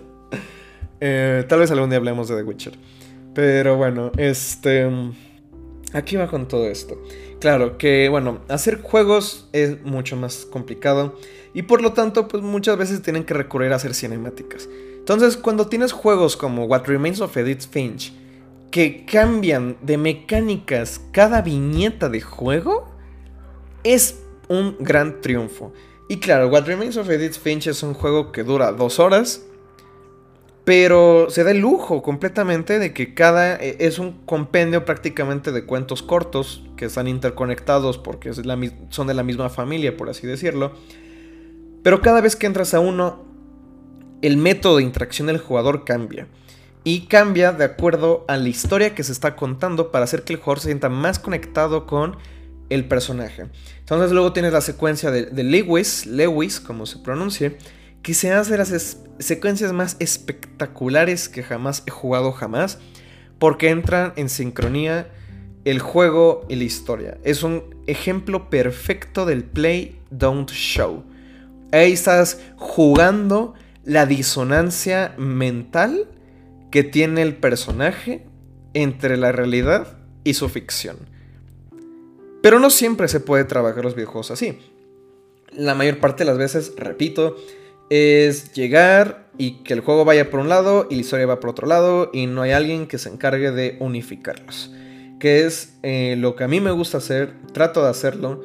Eh, 0.99 1.45
tal 1.47 1.59
vez 1.59 1.69
algún 1.69 1.89
día 1.89 1.97
hablemos 1.97 2.29
de 2.29 2.37
The 2.37 2.43
Witcher. 2.43 2.73
Pero 3.35 3.77
bueno, 3.77 4.11
este. 4.17 4.89
Aquí 5.93 6.15
va 6.15 6.27
con 6.27 6.47
todo 6.47 6.67
esto. 6.67 7.01
Claro 7.39 7.77
que, 7.77 8.09
bueno, 8.09 8.41
hacer 8.49 8.81
juegos 8.81 9.49
es 9.53 9.83
mucho 9.83 10.15
más 10.15 10.45
complicado. 10.45 11.17
Y 11.57 11.63
por 11.63 11.81
lo 11.81 11.91
tanto, 11.93 12.27
pues 12.27 12.43
muchas 12.43 12.77
veces 12.77 13.01
tienen 13.01 13.23
que 13.23 13.33
recurrir 13.33 13.73
a 13.73 13.77
hacer 13.77 13.95
cinemáticas. 13.95 14.69
Entonces, 14.99 15.37
cuando 15.37 15.65
tienes 15.65 15.91
juegos 15.91 16.37
como 16.37 16.65
What 16.65 16.85
Remains 16.85 17.19
of 17.19 17.35
Edith 17.35 17.63
Finch, 17.71 18.13
que 18.69 19.07
cambian 19.07 19.75
de 19.81 19.97
mecánicas 19.97 21.01
cada 21.11 21.41
viñeta 21.41 22.09
de 22.09 22.21
juego, 22.21 22.87
es 23.83 24.19
un 24.49 24.75
gran 24.79 25.19
triunfo. 25.19 25.73
Y 26.07 26.17
claro, 26.17 26.47
What 26.49 26.67
Remains 26.67 26.95
of 26.95 27.09
Edith 27.09 27.39
Finch 27.39 27.65
es 27.65 27.81
un 27.81 27.95
juego 27.95 28.31
que 28.31 28.43
dura 28.43 28.71
dos 28.71 28.99
horas, 28.99 29.43
pero 30.63 31.31
se 31.31 31.43
da 31.43 31.49
el 31.49 31.57
lujo 31.57 32.03
completamente 32.03 32.77
de 32.77 32.93
que 32.93 33.15
cada 33.15 33.55
e, 33.55 33.77
es 33.79 33.97
un 33.97 34.11
compendio 34.27 34.85
prácticamente 34.85 35.51
de 35.51 35.65
cuentos 35.65 36.03
cortos 36.03 36.63
que 36.75 36.85
están 36.85 37.07
interconectados 37.07 37.97
porque 37.97 38.31
son 38.89 39.07
de 39.07 39.13
la 39.15 39.23
misma 39.23 39.49
familia, 39.49 39.97
por 39.97 40.11
así 40.11 40.27
decirlo. 40.27 40.73
Pero 41.87 42.01
cada 42.01 42.19
vez 42.19 42.35
que 42.35 42.47
entras 42.47 42.73
a 42.73 42.81
uno, 42.81 43.23
el 44.21 44.35
método 44.35 44.75
de 44.75 44.83
interacción 44.83 45.27
del 45.27 45.37
jugador 45.37 45.85
cambia. 45.85 46.27
Y 46.83 47.07
cambia 47.07 47.53
de 47.53 47.63
acuerdo 47.63 48.25
a 48.27 48.35
la 48.35 48.49
historia 48.49 48.93
que 48.93 49.05
se 49.05 49.13
está 49.13 49.37
contando 49.37 49.89
para 49.89 50.03
hacer 50.03 50.23
que 50.23 50.33
el 50.33 50.39
jugador 50.39 50.59
se 50.59 50.67
sienta 50.67 50.89
más 50.89 51.17
conectado 51.17 51.87
con 51.87 52.17
el 52.69 52.89
personaje. 52.89 53.45
Entonces 53.79 54.11
luego 54.11 54.33
tienes 54.33 54.51
la 54.51 54.59
secuencia 54.59 55.11
de, 55.11 55.43
Lewis, 55.45 56.05
Lewis, 56.05 56.59
como 56.59 56.85
se 56.85 56.99
pronuncie, 56.99 57.57
que 58.01 58.13
se 58.13 58.33
hace 58.33 58.57
las 58.57 58.97
secuencias 59.19 59.71
más 59.71 59.95
espectaculares 59.99 61.29
que 61.29 61.41
jamás 61.41 61.83
he 61.85 61.91
jugado 61.91 62.33
jamás, 62.33 62.79
porque 63.39 63.69
entran 63.69 64.11
en 64.17 64.27
sincronía 64.27 65.09
el 65.63 65.79
juego 65.79 66.45
y 66.49 66.57
la 66.57 66.65
historia. 66.65 67.17
Es 67.23 67.43
un 67.43 67.63
ejemplo 67.87 68.49
perfecto 68.49 69.25
del 69.25 69.45
play, 69.45 70.01
don't 70.11 70.51
show. 70.51 71.05
Ahí 71.71 71.93
estás 71.93 72.39
jugando 72.55 73.53
la 73.83 74.05
disonancia 74.05 75.13
mental 75.17 76.07
que 76.71 76.83
tiene 76.83 77.21
el 77.21 77.35
personaje 77.35 78.25
entre 78.73 79.17
la 79.17 79.31
realidad 79.31 79.97
y 80.23 80.33
su 80.33 80.49
ficción. 80.49 80.97
Pero 82.41 82.59
no 82.59 82.69
siempre 82.69 83.07
se 83.07 83.19
puede 83.19 83.43
trabajar 83.43 83.83
los 83.83 83.95
videojuegos 83.95 84.31
así. 84.31 84.59
La 85.51 85.75
mayor 85.75 85.99
parte 85.99 86.23
de 86.23 86.29
las 86.29 86.37
veces, 86.37 86.73
repito, 86.77 87.35
es 87.89 88.53
llegar 88.53 89.29
y 89.37 89.63
que 89.63 89.73
el 89.73 89.81
juego 89.81 90.05
vaya 90.05 90.29
por 90.29 90.39
un 90.39 90.49
lado 90.49 90.87
y 90.89 90.95
la 90.95 91.01
historia 91.01 91.25
va 91.25 91.39
por 91.39 91.49
otro 91.49 91.67
lado 91.67 92.09
y 92.13 92.27
no 92.27 92.41
hay 92.41 92.51
alguien 92.51 92.87
que 92.87 92.97
se 92.97 93.09
encargue 93.09 93.51
de 93.51 93.77
unificarlos. 93.79 94.71
Que 95.19 95.45
es 95.45 95.77
eh, 95.83 96.15
lo 96.17 96.35
que 96.35 96.43
a 96.43 96.47
mí 96.47 96.59
me 96.59 96.71
gusta 96.71 96.99
hacer, 96.99 97.33
trato 97.53 97.83
de 97.83 97.89
hacerlo 97.89 98.41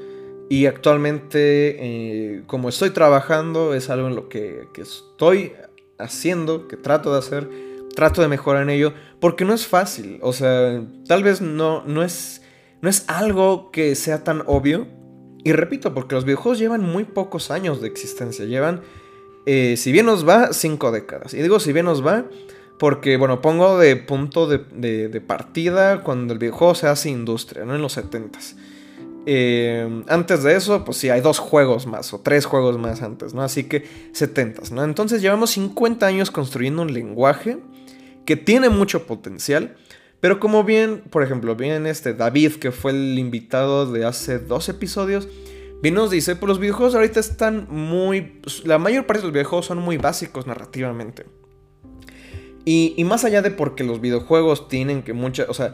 y 0.52 0.66
actualmente 0.66 1.76
eh, 1.80 2.42
como 2.46 2.68
estoy 2.68 2.90
trabajando 2.90 3.72
es 3.72 3.88
algo 3.88 4.08
en 4.08 4.14
lo 4.14 4.28
que, 4.28 4.68
estoy 4.76 5.54
haciendo, 5.98 6.68
que 6.68 6.76
trato 6.76 7.10
de 7.10 7.20
hacer, 7.20 7.48
trato 7.96 8.20
de 8.20 8.28
mejorar 8.28 8.64
en 8.64 8.68
ello, 8.68 8.92
porque 9.18 9.46
no 9.46 9.54
es 9.54 9.66
fácil, 9.66 10.18
o 10.20 10.34
sea, 10.34 10.84
tal 11.08 11.22
vez 11.22 11.40
no, 11.40 11.84
no, 11.86 12.02
es, 12.02 12.42
no 12.82 12.90
es 12.90 13.08
algo 13.08 13.70
que 13.70 13.94
sea 13.94 14.24
tan 14.24 14.42
obvio. 14.46 14.86
Y 15.42 15.52
repito, 15.52 15.94
porque 15.94 16.16
los 16.16 16.26
videojuegos 16.26 16.58
llevan 16.58 16.82
muy 16.82 17.04
pocos 17.04 17.50
años 17.50 17.80
de 17.80 17.88
existencia, 17.88 18.44
llevan 18.44 18.82
eh, 19.46 19.78
si 19.78 19.90
bien 19.90 20.04
nos 20.04 20.28
va, 20.28 20.52
cinco 20.52 20.92
décadas. 20.92 21.32
Y 21.32 21.38
digo 21.38 21.60
si 21.60 21.72
bien 21.72 21.86
nos 21.86 22.06
va, 22.06 22.26
porque, 22.78 23.16
bueno, 23.16 23.40
pongo 23.40 23.78
de 23.78 23.96
punto 23.96 24.46
de, 24.46 25.22
partida 25.26 26.02
cuando 26.02 26.34
el 26.34 26.38
videojuego 26.38 26.74
se 26.74 26.88
hace 26.88 27.08
industria, 27.08 27.64
¿no? 27.64 27.74
En 27.74 27.80
los 27.80 27.96
70s. 27.96 28.54
Eh, 29.26 30.02
antes 30.08 30.42
de 30.42 30.56
eso, 30.56 30.84
pues 30.84 30.96
sí, 30.96 31.10
hay 31.10 31.20
dos 31.20 31.38
juegos 31.38 31.86
más, 31.86 32.12
o 32.12 32.20
tres 32.20 32.44
juegos 32.44 32.78
más 32.78 33.02
antes, 33.02 33.34
¿no? 33.34 33.42
Así 33.42 33.64
que 33.64 33.84
70s, 34.12 34.70
¿no? 34.70 34.84
Entonces 34.84 35.22
llevamos 35.22 35.50
50 35.50 36.06
años 36.06 36.30
construyendo 36.30 36.82
un 36.82 36.92
lenguaje 36.92 37.58
que 38.24 38.36
tiene 38.36 38.68
mucho 38.68 39.06
potencial. 39.06 39.76
Pero 40.20 40.38
como 40.38 40.62
bien, 40.62 41.02
por 41.10 41.24
ejemplo, 41.24 41.56
bien 41.56 41.86
este 41.86 42.14
David, 42.14 42.52
que 42.54 42.70
fue 42.70 42.92
el 42.92 43.18
invitado 43.18 43.90
de 43.90 44.04
hace 44.04 44.38
dos 44.38 44.68
episodios, 44.68 45.28
Bien 45.82 45.96
nos 45.96 46.12
dice, 46.12 46.36
pues 46.36 46.48
los 46.48 46.60
videojuegos 46.60 46.94
ahorita 46.94 47.18
están 47.18 47.66
muy... 47.68 48.40
La 48.62 48.78
mayor 48.78 49.04
parte 49.04 49.22
de 49.22 49.26
los 49.26 49.32
videojuegos 49.32 49.66
son 49.66 49.78
muy 49.78 49.96
básicos 49.96 50.46
narrativamente. 50.46 51.26
Y, 52.64 53.02
más 53.04 53.24
allá 53.24 53.42
de 53.42 53.50
porque 53.50 53.82
los 53.82 54.00
videojuegos 54.00 54.68
tienen 54.68 55.02
que 55.02 55.12
mucha... 55.12 55.46
O 55.48 55.54
sea, 55.54 55.72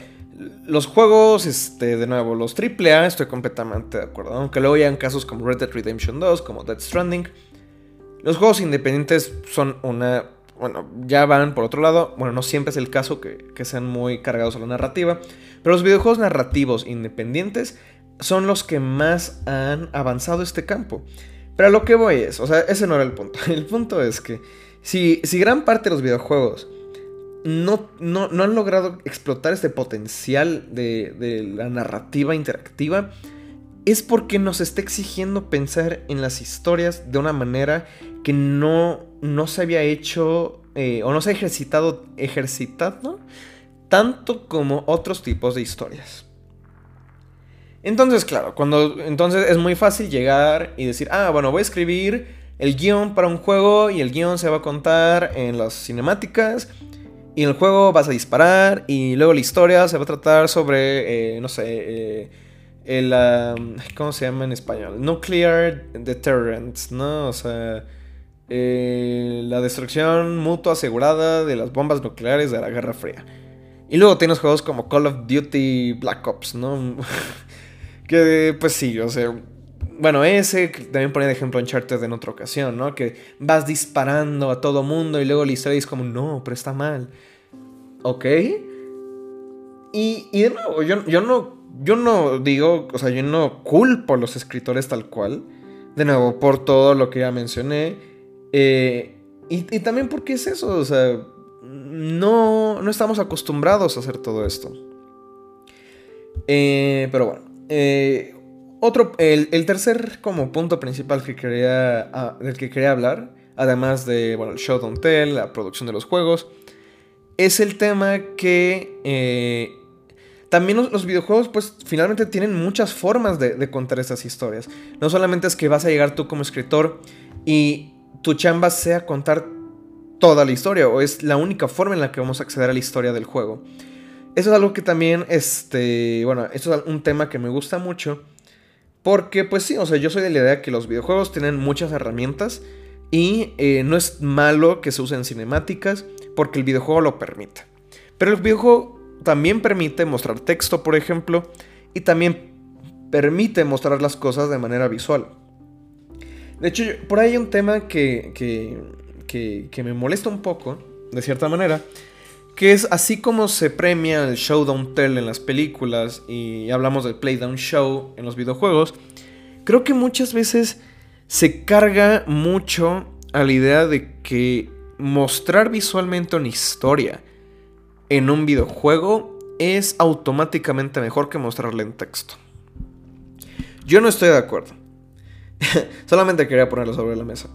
los 0.67 0.87
juegos, 0.87 1.47
este, 1.47 1.97
de 1.97 2.07
nuevo, 2.07 2.35
los 2.35 2.55
AAA, 2.59 3.07
estoy 3.07 3.27
completamente 3.27 3.99
de 3.99 4.05
acuerdo. 4.05 4.35
Aunque 4.35 4.61
luego 4.61 4.77
hayan 4.77 4.97
casos 4.97 5.27
como 5.27 5.47
Red 5.47 5.59
Dead 5.59 5.71
Redemption 5.71 6.21
2, 6.21 6.43
como 6.43 6.65
Dead 6.65 6.79
Stranding. 6.79 7.29
Los 8.23 8.37
juegos 8.37 8.61
independientes 8.61 9.33
son 9.51 9.79
una... 9.83 10.31
Bueno, 10.59 10.89
ya 11.07 11.25
van 11.25 11.55
por 11.55 11.65
otro 11.65 11.81
lado. 11.83 12.15
Bueno, 12.19 12.33
no 12.33 12.43
siempre 12.43 12.71
es 12.71 12.77
el 12.77 12.91
caso 12.91 13.21
que, 13.21 13.47
que 13.55 13.65
sean 13.65 13.87
muy 13.87 14.23
cargados 14.23 14.57
a 14.57 14.59
la 14.59 14.67
narrativa. 14.67 15.21
Pero 15.63 15.73
los 15.73 15.83
videojuegos 15.83 16.19
narrativos 16.19 16.87
independientes 16.87 17.79
son 18.21 18.47
los 18.47 18.65
que 18.65 18.81
más 18.81 19.43
han 19.47 19.89
avanzado 19.93 20.43
este 20.43 20.67
campo. 20.67 21.03
Pero 21.57 21.69
a 21.69 21.71
lo 21.71 21.85
que 21.85 21.95
voy 21.95 22.17
es, 22.17 22.41
o 22.41 22.47
sea, 22.47 22.61
ese 22.61 22.87
no 22.87 22.95
era 22.95 23.05
el 23.05 23.13
punto. 23.13 23.39
El 23.49 23.67
punto 23.67 24.03
es 24.03 24.21
que 24.21 24.41
si, 24.83 25.21
si 25.25 25.39
gran 25.39 25.65
parte 25.65 25.89
de 25.89 25.97
los 25.97 26.03
videojuegos 26.03 26.69
no, 27.45 27.89
no, 28.01 28.25
han 28.25 28.55
logrado 28.55 28.99
explotar 29.05 29.53
este 29.53 29.71
potencial 29.71 30.69
de, 30.73 31.15
de, 31.19 31.43
la 31.43 31.69
narrativa 31.69 32.35
interactiva, 32.35 33.11
es 33.85 34.03
porque 34.03 34.39
nos 34.39 34.61
está 34.61 34.81
exigiendo 34.81 35.49
pensar 35.49 36.03
en 36.09 36.21
las 36.21 36.41
historias 36.41 37.11
de 37.11 37.19
una 37.19 37.33
manera 37.33 37.87
que 38.23 38.33
no, 38.33 39.01
no 39.23 39.47
se 39.47 39.63
había 39.63 39.83
hecho 39.83 40.63
eh, 40.75 41.03
o 41.03 41.13
no 41.13 41.21
se 41.21 41.31
ha 41.31 41.33
ejercitado, 41.33 42.05
ejercitado 42.17 43.21
tanto 43.89 44.47
como 44.47 44.85
otros 44.87 45.23
tipos 45.23 45.55
de 45.55 45.63
historias. 45.63 46.27
Entonces, 47.83 48.25
claro, 48.25 48.55
cuando 48.55 49.01
entonces 49.01 49.49
es 49.49 49.57
muy 49.57 49.75
fácil 49.75 50.11
llegar 50.11 50.75
y 50.77 50.85
decir, 50.85 51.09
ah, 51.11 51.31
bueno, 51.31 51.51
voy 51.51 51.61
a 51.61 51.63
escribir 51.63 52.37
el 52.59 52.77
guion 52.77 53.15
para 53.15 53.29
un 53.29 53.39
juego 53.39 53.89
y 53.89 54.01
el 54.01 54.11
guion 54.11 54.37
se 54.37 54.51
va 54.51 54.59
a 54.59 54.63
contar 54.63 55.33
en 55.37 55.57
las 55.57 55.75
cinemáticas 55.75 56.69
y 57.39 57.45
en 57.45 57.51
el 57.51 57.55
juego 57.55 57.93
vas 57.93 58.09
a 58.09 58.11
disparar 58.11 58.83
y 58.89 59.15
luego 59.15 59.33
la 59.33 59.39
historia 59.39 59.87
se 59.87 59.97
va 59.97 60.03
a 60.03 60.07
tratar 60.07 60.49
sobre, 60.49 61.37
eh, 61.37 61.41
no 61.41 61.47
sé, 61.47 61.63
eh, 61.69 62.31
el, 62.85 63.15
¿cómo 63.95 64.11
se 64.11 64.25
llama 64.25 64.43
en 64.43 64.51
español? 64.51 65.01
Nuclear 65.01 65.85
Deterrence, 65.93 66.93
¿no? 66.93 67.29
O 67.29 67.33
sea, 67.33 67.85
eh, 68.49 69.43
la 69.45 69.61
destrucción 69.61 70.39
mutua 70.39 70.73
asegurada 70.73 71.45
de 71.45 71.55
las 71.55 71.73
bombas 71.73 72.03
nucleares 72.03 72.51
de 72.51 72.61
la 72.61 72.71
Guerra 72.71 72.93
Fría. 72.93 73.25
Y 73.89 73.99
luego 73.99 74.19
tienes 74.19 74.41
juegos 74.41 74.61
como 74.61 74.89
Call 74.89 75.07
of 75.07 75.29
Duty 75.29 75.93
Black 75.93 76.27
Ops, 76.27 76.57
¿no? 76.57 76.97
Que 78.09 78.57
pues 78.59 78.73
sí, 78.73 78.99
o 78.99 79.11
sea, 79.11 79.33
bueno, 79.99 80.25
ese 80.25 80.69
también 80.69 81.13
ponía 81.13 81.27
de 81.27 81.35
ejemplo 81.35 81.61
Uncharted 81.61 82.03
en 82.03 82.13
otra 82.13 82.31
ocasión, 82.31 82.77
¿no? 82.77 82.95
Que 82.95 83.17
vas 83.39 83.67
disparando 83.67 84.51
a 84.51 84.61
todo 84.61 84.83
mundo 84.83 85.21
y 85.21 85.25
luego 85.25 85.45
la 85.45 85.53
historia 85.53 85.79
es 85.79 85.87
como, 85.87 86.05
no, 86.05 86.43
pero 86.45 86.55
está 86.55 86.73
mal. 86.73 87.11
¿Ok? 88.03 88.25
Y, 89.93 90.29
y 90.33 90.43
de 90.43 90.51
nuevo, 90.51 90.83
yo, 90.83 91.05
yo, 91.07 91.21
no, 91.21 91.57
yo 91.83 91.97
no 91.97 92.39
digo, 92.39 92.89
o 92.93 92.99
sea, 92.99 93.11
yo 93.11 93.23
no 93.23 93.65
culpo 93.65 94.15
a 94.15 94.17
los 94.17 94.37
escritores 94.37 94.89
tal 94.89 95.07
cual. 95.07 95.43
De 95.97 96.05
nuevo, 96.05 96.39
por 96.39 96.65
todo 96.65 96.95
lo 96.95 97.11
que 97.11 97.21
ya 97.21 97.33
mencioné. 97.33 97.97
Eh, 98.53 99.17
y, 99.49 99.67
y, 99.75 99.81
también 99.81 100.09
porque 100.09 100.35
es 100.35 100.47
eso, 100.47 100.79
o 100.79 100.85
sea, 100.85 101.21
no, 101.63 102.81
no 102.83 102.91
estamos 102.91 103.19
acostumbrados 103.19 103.97
a 103.97 104.01
hacer 104.01 104.19
todo 104.19 104.47
esto. 104.47 104.73
Eh, 106.47 107.09
pero 107.11 107.27
bueno, 107.27 107.43
eh, 107.69 108.35
otro, 108.81 109.13
el, 109.19 109.67
tercer 109.67 110.21
como 110.21 110.53
punto 110.53 110.79
principal 110.81 111.23
que 111.23 111.35
quería, 111.35 112.11
ah, 112.13 112.37
del 112.41 112.57
que 112.57 112.71
quería 112.71 112.93
hablar, 112.93 113.35
además 113.57 114.07
de 114.07 114.37
bueno, 114.37 114.53
el 114.53 114.59
show 114.59 114.79
don't 114.79 115.01
tell, 115.01 115.35
la 115.35 115.53
producción 115.53 115.87
de 115.87 115.93
los 115.93 116.05
juegos, 116.05 116.47
es 117.37 117.61
el 117.61 117.79
tema 117.79 118.19
que 118.37 119.01
eh, 119.05 119.71
también 120.49 120.89
los, 120.91 121.07
videojuegos 121.07 121.49
pues 121.49 121.75
finalmente 121.87 122.27
tienen 122.27 122.55
muchas 122.55 122.93
formas 122.93 123.39
de, 123.39 123.55
de, 123.55 123.71
contar 123.71 123.99
esas 123.99 124.25
historias. 124.25 124.69
No 125.01 125.11
solamente 125.11 125.47
es 125.47 125.57
que 125.57 125.69
vas 125.69 125.85
a 125.85 125.89
llegar 125.89 126.15
tú 126.15 126.29
como 126.29 126.43
escritor 126.43 127.01
y 127.45 127.93
tu 128.23 128.35
chamba 128.35 128.71
sea 128.71 129.07
contar 129.07 129.47
toda 130.19 130.45
la 130.45 130.53
historia 130.53 130.89
o 130.89 131.01
es 131.01 131.23
la 131.23 131.37
única 131.37 131.69
forma 131.69 131.95
en 131.95 132.01
la 132.01 132.13
que 132.13 132.21
vamos 132.21 132.41
a 132.41 132.43
acceder 132.43 132.71
a 132.71 132.73
la 132.73 132.79
historia 132.79 133.13
del 133.13 133.25
juego. 133.25 133.63
Eso 134.35 134.51
es 134.51 134.57
algo 134.57 134.73
que 134.73 134.83
también, 134.83 135.25
este, 135.29 136.23
bueno, 136.25 136.49
esto 136.53 136.75
es 136.75 136.83
un 136.87 137.03
tema 137.03 137.29
que 137.29 137.39
me 137.39 137.49
gusta 137.49 137.79
mucho. 137.79 138.23
Porque, 139.09 139.45
pues 139.45 139.63
sí, 139.63 139.79
o 139.79 139.87
sea, 139.87 139.97
yo 139.97 140.11
soy 140.11 140.21
de 140.21 140.29
la 140.29 140.41
idea 140.41 140.61
que 140.61 140.71
los 140.71 140.87
videojuegos 140.87 141.33
tienen 141.33 141.57
muchas 141.57 141.93
herramientas 141.93 142.61
y 143.11 143.55
eh, 143.57 143.83
no 143.83 143.97
es 143.97 144.21
malo 144.21 144.83
que 144.83 144.93
se 144.93 145.01
usen 145.01 145.25
cinemáticas 145.25 146.05
porque 146.37 146.59
el 146.59 146.65
videojuego 146.67 147.01
lo 147.01 147.19
permite. 147.19 147.63
Pero 148.19 148.33
el 148.33 148.43
videojuego 148.43 149.01
también 149.23 149.63
permite 149.63 150.05
mostrar 150.05 150.41
texto, 150.41 150.83
por 150.83 150.95
ejemplo, 150.95 151.51
y 151.95 152.03
también 152.03 152.53
permite 153.11 153.65
mostrar 153.65 154.03
las 154.03 154.15
cosas 154.15 154.51
de 154.51 154.59
manera 154.59 154.89
visual. 154.89 155.29
De 156.61 156.69
hecho, 156.69 156.85
por 157.09 157.19
ahí 157.19 157.31
hay 157.31 157.39
un 157.39 157.49
tema 157.49 157.89
que, 157.89 158.33
que, 158.35 158.79
que, 159.27 159.69
que 159.71 159.85
me 159.85 159.95
molesta 159.95 160.29
un 160.29 160.43
poco, 160.43 160.81
de 161.13 161.23
cierta 161.23 161.49
manera, 161.49 161.81
que 162.59 162.73
es 162.73 162.89
así 162.91 163.21
como 163.21 163.47
se 163.47 163.71
premia 163.71 164.29
el 164.29 164.35
show 164.35 164.65
don't 164.65 164.97
tell 164.97 165.17
en 165.17 165.27
las 165.27 165.39
películas 165.39 166.25
y 166.27 166.71
hablamos 166.71 167.05
del 167.05 167.15
play 167.15 167.37
down 167.37 167.55
show 167.55 168.13
en 168.17 168.25
los 168.25 168.35
videojuegos, 168.35 168.95
creo 169.63 169.85
que 169.85 169.95
muchas 169.95 170.35
veces 170.35 170.81
se 171.29 171.65
carga 171.65 172.25
mucho 172.27 173.07
a 173.33 173.45
la 173.45 173.53
idea 173.53 173.87
de 173.87 174.21
que 174.23 174.73
mostrar 174.99 175.71
visualmente 175.71 176.35
una 176.35 176.49
historia 176.49 177.21
en 178.09 178.29
un 178.29 178.45
videojuego 178.45 179.39
es 179.61 179.95
automáticamente 180.01 181.01
mejor 181.01 181.29
que 181.29 181.39
mostrarla 181.39 181.85
en 181.85 181.93
texto. 181.93 182.35
Yo 183.87 184.01
no 184.01 184.09
estoy 184.09 184.31
de 184.31 184.37
acuerdo. 184.37 184.75
Solamente 186.07 186.49
quería 186.49 186.69
ponerlo 186.69 186.93
sobre 186.93 187.15
la 187.15 187.25
mesa. 187.25 187.49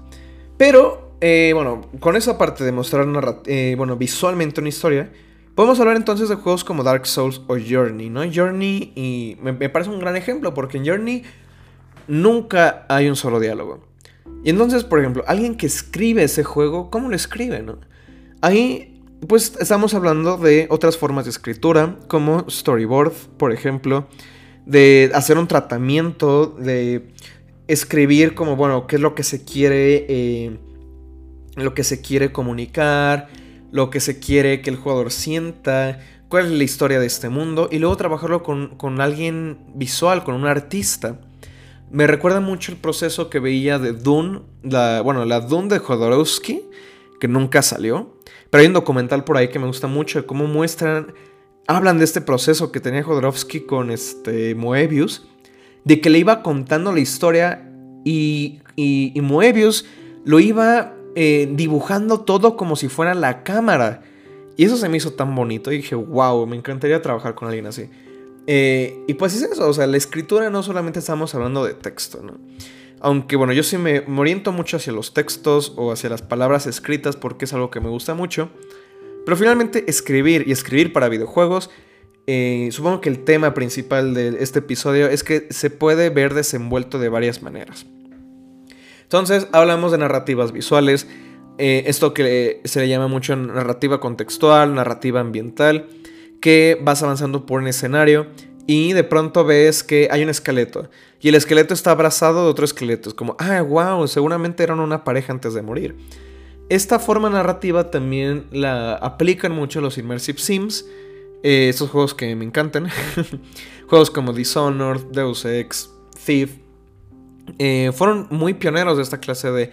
Pero, 0.55 1.12
eh, 1.25 1.53
bueno, 1.53 1.81
con 1.99 2.15
esa 2.15 2.37
parte 2.37 2.63
de 2.63 2.71
mostrar 2.71 3.07
eh, 3.45 3.75
bueno, 3.77 3.95
visualmente 3.95 4.59
una 4.59 4.69
historia, 4.69 5.09
Podemos 5.55 5.79
hablar 5.79 5.97
entonces 5.97 6.29
de 6.29 6.35
juegos 6.35 6.63
como 6.63 6.81
Dark 6.81 7.05
Souls 7.05 7.41
o 7.45 7.57
Journey, 7.59 8.09
¿no? 8.09 8.23
Journey 8.23 8.91
y 8.95 9.37
me, 9.39 9.51
me 9.51 9.69
parece 9.69 9.91
un 9.91 9.99
gran 9.99 10.15
ejemplo 10.15 10.55
porque 10.55 10.79
en 10.79 10.85
Journey 10.87 11.23
nunca 12.07 12.87
hay 12.89 13.07
un 13.07 13.15
solo 13.15 13.39
diálogo. 13.39 13.85
Y 14.43 14.49
entonces, 14.49 14.83
por 14.83 14.99
ejemplo, 14.99 15.23
alguien 15.27 15.55
que 15.55 15.67
escribe 15.67 16.23
ese 16.23 16.43
juego, 16.43 16.89
¿cómo 16.89 17.07
lo 17.07 17.15
escribe, 17.15 17.61
no? 17.61 17.77
Ahí, 18.41 18.99
pues 19.27 19.55
estamos 19.59 19.93
hablando 19.93 20.37
de 20.37 20.65
otras 20.71 20.97
formas 20.97 21.25
de 21.25 21.31
escritura, 21.31 21.97
como 22.07 22.49
storyboard, 22.49 23.13
por 23.37 23.53
ejemplo, 23.53 24.07
de 24.65 25.11
hacer 25.13 25.37
un 25.37 25.47
tratamiento, 25.47 26.47
de 26.47 27.13
escribir 27.67 28.33
como, 28.33 28.55
bueno, 28.55 28.87
qué 28.87 28.95
es 28.95 29.01
lo 29.01 29.13
que 29.13 29.23
se 29.23 29.45
quiere, 29.45 30.07
eh, 30.09 30.57
lo 31.55 31.73
que 31.73 31.83
se 31.83 32.01
quiere 32.01 32.31
comunicar, 32.31 33.29
lo 33.71 33.89
que 33.89 33.99
se 33.99 34.19
quiere 34.19 34.61
que 34.61 34.69
el 34.69 34.75
jugador 34.75 35.11
sienta, 35.11 35.99
cuál 36.29 36.45
es 36.45 36.51
la 36.51 36.63
historia 36.63 36.99
de 36.99 37.05
este 37.05 37.29
mundo, 37.29 37.69
y 37.71 37.79
luego 37.79 37.97
trabajarlo 37.97 38.43
con, 38.43 38.75
con 38.77 39.01
alguien 39.01 39.59
visual, 39.75 40.23
con 40.23 40.35
un 40.35 40.45
artista. 40.45 41.19
Me 41.91 42.07
recuerda 42.07 42.39
mucho 42.39 42.71
el 42.71 42.77
proceso 42.77 43.29
que 43.29 43.39
veía 43.39 43.77
de 43.77 43.93
Dune, 43.93 44.41
la, 44.63 45.01
bueno, 45.01 45.25
la 45.25 45.41
Dune 45.41 45.67
de 45.67 45.79
Jodorowsky, 45.79 46.61
que 47.19 47.27
nunca 47.27 47.61
salió. 47.61 48.17
Pero 48.49 48.61
hay 48.61 48.67
un 48.67 48.73
documental 48.73 49.23
por 49.23 49.37
ahí 49.37 49.47
que 49.47 49.59
me 49.59 49.67
gusta 49.67 49.87
mucho 49.87 50.21
de 50.21 50.25
cómo 50.25 50.45
muestran, 50.45 51.13
hablan 51.67 51.97
de 51.97 52.03
este 52.05 52.21
proceso 52.21 52.71
que 52.71 52.79
tenía 52.79 53.03
Jodorowsky 53.03 53.61
con 53.61 53.91
este 53.91 54.55
Moebius, 54.55 55.27
de 55.83 56.01
que 56.01 56.09
le 56.09 56.19
iba 56.19 56.43
contando 56.43 56.91
la 56.91 56.99
historia 56.99 57.69
y, 58.03 58.59
y, 58.75 59.19
Moebius 59.21 59.85
lo 60.25 60.39
iba 60.39 60.93
eh, 61.15 61.49
dibujando 61.51 62.21
todo 62.21 62.55
como 62.55 62.75
si 62.75 62.87
fuera 62.87 63.13
la 63.13 63.43
cámara. 63.43 64.01
Y 64.55 64.65
eso 64.65 64.77
se 64.77 64.89
me 64.89 64.97
hizo 64.97 65.13
tan 65.13 65.35
bonito 65.35 65.71
y 65.71 65.77
dije, 65.77 65.95
wow, 65.95 66.45
me 66.45 66.55
encantaría 66.55 67.01
trabajar 67.01 67.35
con 67.35 67.47
alguien 67.47 67.65
así. 67.65 67.89
Eh, 68.45 69.03
y 69.07 69.13
pues 69.13 69.35
es 69.35 69.43
eso, 69.43 69.67
o 69.69 69.73
sea, 69.73 69.87
la 69.87 69.97
escritura 69.97 70.49
no 70.49 70.63
solamente 70.63 70.99
estamos 70.99 71.33
hablando 71.33 71.63
de 71.65 71.73
texto, 71.73 72.21
¿no? 72.21 72.37
Aunque 72.99 73.35
bueno, 73.35 73.53
yo 73.53 73.63
sí 73.63 73.77
me, 73.77 73.99
oriento 73.99 74.51
mucho 74.51 74.77
hacia 74.77 74.93
los 74.93 75.13
textos 75.13 75.73
o 75.75 75.91
hacia 75.91 76.09
las 76.09 76.21
palabras 76.21 76.67
escritas 76.67 77.15
porque 77.15 77.45
es 77.45 77.53
algo 77.53 77.69
que 77.69 77.79
me 77.79 77.89
gusta 77.89 78.13
mucho. 78.13 78.49
Pero 79.25 79.37
finalmente 79.37 79.85
escribir 79.87 80.45
y 80.47 80.51
escribir 80.51 80.93
para 80.93 81.09
videojuegos, 81.09 81.69
eh, 82.27 82.69
supongo 82.71 83.01
que 83.01 83.09
el 83.09 83.23
tema 83.23 83.53
principal 83.53 84.13
de 84.13 84.37
este 84.39 84.59
episodio 84.59 85.07
es 85.07 85.23
que 85.23 85.47
se 85.49 85.69
puede 85.69 86.09
ver 86.09 86.33
desenvuelto 86.33 86.99
de 86.99 87.09
varias 87.09 87.41
maneras. 87.41 87.85
Entonces 89.13 89.47
hablamos 89.51 89.91
de 89.91 89.99
narrativas 89.99 90.51
visuales, 90.51 91.07
eh, 91.59 91.83
esto 91.85 92.15
que 92.15 92.61
se 92.65 92.79
le 92.79 92.89
llama 92.89 93.07
mucho 93.07 93.35
narrativa 93.35 93.99
contextual, 93.99 94.73
narrativa 94.73 95.19
ambiental 95.19 95.87
que 96.41 96.79
vas 96.81 97.03
avanzando 97.03 97.45
por 97.45 97.61
un 97.61 97.67
escenario 97.67 98.25
y 98.65 98.93
de 98.93 99.03
pronto 99.03 99.45
ves 99.45 99.83
que 99.83 100.07
hay 100.09 100.23
un 100.23 100.29
esqueleto 100.29 100.89
y 101.21 101.29
el 101.29 101.35
esqueleto 101.35 101.75
está 101.75 101.91
abrazado 101.91 102.45
de 102.45 102.49
otro 102.49 102.65
esqueleto. 102.65 103.09
Es 103.09 103.13
como, 103.13 103.35
ah, 103.37 103.61
wow, 103.61 104.07
seguramente 104.07 104.63
eran 104.63 104.79
una 104.79 105.03
pareja 105.03 105.31
antes 105.31 105.53
de 105.53 105.61
morir. 105.61 105.95
Esta 106.69 106.97
forma 106.97 107.29
narrativa 107.29 107.91
también 107.91 108.47
la 108.51 108.95
aplican 108.95 109.51
mucho 109.51 109.79
los 109.79 109.99
Immersive 109.99 110.39
Sims, 110.39 110.87
eh, 111.43 111.69
estos 111.69 111.91
juegos 111.91 112.15
que 112.15 112.35
me 112.35 112.45
encantan. 112.45 112.89
juegos 113.87 114.09
como 114.09 114.33
Dishonored, 114.33 115.01
Deus 115.11 115.45
Ex, 115.45 115.91
Thief, 116.25 116.62
eh, 117.59 117.91
fueron 117.93 118.27
muy 118.29 118.53
pioneros 118.53 118.97
de 118.97 119.03
esta 119.03 119.19
clase 119.19 119.51
de 119.51 119.71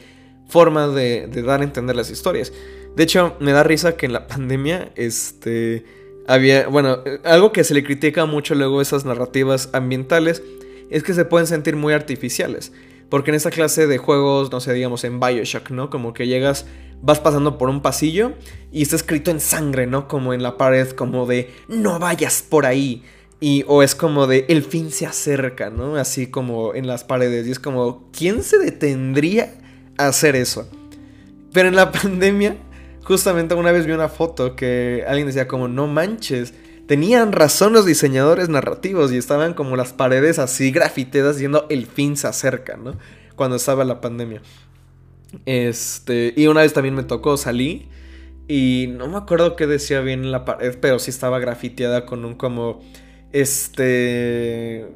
forma 0.48 0.88
de, 0.88 1.26
dar 1.44 1.60
a 1.60 1.64
entender 1.64 1.96
las 1.96 2.10
historias. 2.10 2.52
De 2.96 3.04
hecho, 3.04 3.36
me 3.40 3.52
da 3.52 3.62
risa 3.62 3.96
que 3.96 4.06
en 4.06 4.12
la 4.12 4.26
pandemia, 4.28 4.92
este 4.96 5.84
había, 6.26 6.68
bueno, 6.68 6.98
algo 7.24 7.50
que 7.50 7.64
se 7.64 7.74
le 7.74 7.82
critica 7.82 8.24
mucho 8.26 8.54
luego 8.54 8.78
a 8.78 8.82
esas 8.82 9.04
narrativas 9.04 9.70
ambientales 9.72 10.42
es 10.90 11.02
que 11.02 11.14
se 11.14 11.24
pueden 11.24 11.46
sentir 11.46 11.76
muy 11.76 11.92
artificiales. 11.92 12.72
Porque 13.08 13.32
en 13.32 13.34
esta 13.34 13.50
clase 13.50 13.88
de 13.88 13.98
juegos, 13.98 14.52
no 14.52 14.60
sé, 14.60 14.72
digamos 14.72 15.02
en 15.02 15.18
Bioshock, 15.18 15.70
¿no? 15.70 15.90
Como 15.90 16.12
que 16.12 16.28
llegas, 16.28 16.66
vas 17.02 17.18
pasando 17.18 17.58
por 17.58 17.68
un 17.68 17.82
pasillo 17.82 18.34
y 18.70 18.82
está 18.82 18.94
escrito 18.94 19.32
en 19.32 19.40
sangre, 19.40 19.88
¿no? 19.88 20.06
Como 20.06 20.32
en 20.32 20.44
la 20.44 20.56
pared, 20.56 20.88
como 20.90 21.26
de 21.26 21.52
no 21.66 21.98
vayas 21.98 22.44
por 22.48 22.66
ahí. 22.66 23.02
Y, 23.40 23.64
o 23.66 23.82
es 23.82 23.94
como 23.94 24.26
de 24.26 24.44
el 24.48 24.62
fin 24.62 24.90
se 24.90 25.06
acerca, 25.06 25.70
¿no? 25.70 25.96
Así 25.96 26.26
como 26.26 26.74
en 26.74 26.86
las 26.86 27.04
paredes. 27.04 27.46
Y 27.46 27.50
es 27.50 27.58
como, 27.58 28.10
¿quién 28.12 28.42
se 28.42 28.58
detendría 28.58 29.54
a 29.96 30.08
hacer 30.08 30.36
eso? 30.36 30.68
Pero 31.52 31.68
en 31.68 31.76
la 31.76 31.90
pandemia 31.92 32.56
Justamente 33.10 33.54
una 33.54 33.72
vez 33.72 33.86
vi 33.86 33.92
una 33.92 34.08
foto 34.08 34.54
que 34.54 35.04
alguien 35.04 35.26
decía 35.26 35.48
como, 35.48 35.66
no 35.66 35.88
manches, 35.88 36.54
tenían 36.86 37.32
razón 37.32 37.72
los 37.72 37.84
diseñadores 37.84 38.48
narrativos 38.48 39.10
y 39.10 39.16
estaban 39.16 39.54
como 39.54 39.74
las 39.74 39.92
paredes 39.92 40.38
así 40.38 40.70
grafiteadas 40.70 41.34
diciendo 41.34 41.66
el 41.70 41.86
fin 41.86 42.16
se 42.16 42.28
acerca, 42.28 42.76
¿no? 42.76 42.94
Cuando 43.34 43.56
estaba 43.56 43.84
la 43.84 44.00
pandemia. 44.00 44.42
Este, 45.44 46.34
y 46.36 46.46
una 46.46 46.60
vez 46.60 46.72
también 46.72 46.94
me 46.94 47.02
tocó, 47.02 47.36
salí 47.36 47.88
y 48.46 48.86
no 48.90 49.08
me 49.08 49.16
acuerdo 49.16 49.56
qué 49.56 49.66
decía 49.66 50.00
bien 50.02 50.24
en 50.24 50.30
la 50.30 50.44
pared, 50.44 50.78
pero 50.80 51.00
sí 51.00 51.10
estaba 51.10 51.40
grafiteada 51.40 52.06
con 52.06 52.24
un 52.24 52.34
como, 52.34 52.80
este, 53.32 54.86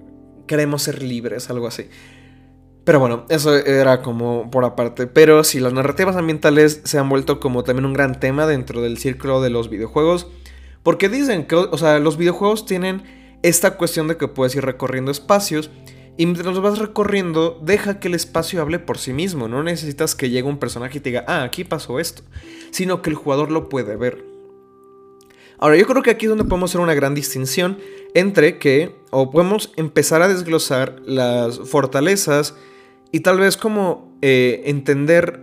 queremos 0.47 0.83
ser 0.83 1.03
libres, 1.03 1.51
algo 1.51 1.67
así. 1.67 1.89
Pero 2.85 3.01
bueno, 3.01 3.25
eso 3.31 3.57
era 3.57 4.03
como 4.03 4.51
por 4.51 4.65
aparte. 4.65 5.07
Pero 5.07 5.43
sí, 5.43 5.59
las 5.59 5.73
narrativas 5.73 6.17
ambientales 6.17 6.83
se 6.85 6.99
han 6.99 7.09
vuelto 7.09 7.41
como 7.41 7.65
también 7.65 7.87
un 7.87 7.95
gran 7.95 8.21
tema 8.21 8.47
dentro 8.47 8.83
del 8.83 8.99
círculo 8.99 9.41
de 9.41 9.51
los 9.51 9.71
videojuegos. 9.71 10.29
Porque 10.83 11.09
dicen 11.09 11.47
que, 11.47 11.57
o 11.57 11.79
sea, 11.79 11.99
los 11.99 12.19
videojuegos 12.19 12.67
tienen 12.67 13.03
esta 13.43 13.77
cuestión 13.77 14.07
de 14.07 14.19
que 14.19 14.29
puedes 14.29 14.55
ir 14.55 14.65
recorriendo 14.65 15.11
espacios. 15.11 15.71
Y 16.19 16.27
mientras 16.27 16.55
los 16.55 16.63
vas 16.63 16.79
recorriendo, 16.79 17.59
deja 17.63 17.99
que 17.99 18.09
el 18.09 18.15
espacio 18.15 18.61
hable 18.61 18.79
por 18.79 18.99
sí 18.99 19.15
mismo. 19.15 19.49
No 19.49 19.63
necesitas 19.63 20.15
que 20.15 20.29
llegue 20.29 20.47
un 20.47 20.59
personaje 20.59 20.99
y 20.99 21.01
te 21.01 21.09
diga, 21.09 21.25
ah, 21.27 21.43
aquí 21.43 21.65
pasó 21.65 21.99
esto. 21.99 22.23
Sino 22.71 23.01
que 23.01 23.09
el 23.09 23.17
jugador 23.17 23.51
lo 23.51 23.71
puede 23.71 23.97
ver. 23.97 24.23
Ahora, 25.59 25.77
yo 25.77 25.87
creo 25.87 26.03
que 26.03 26.11
aquí 26.11 26.27
es 26.27 26.31
donde 26.31 26.45
podemos 26.45 26.71
hacer 26.71 26.83
una 26.83 26.95
gran 26.95 27.15
distinción 27.15 27.79
entre 28.15 28.59
que, 28.59 28.95
o 29.11 29.31
podemos 29.31 29.73
empezar 29.77 30.23
a 30.23 30.29
desglosar 30.29 31.03
las 31.05 31.59
fortalezas 31.59 32.55
y 33.13 33.21
tal 33.21 33.39
vez 33.39 33.57
como 33.57 34.17
eh, 34.23 34.63
entender 34.67 35.41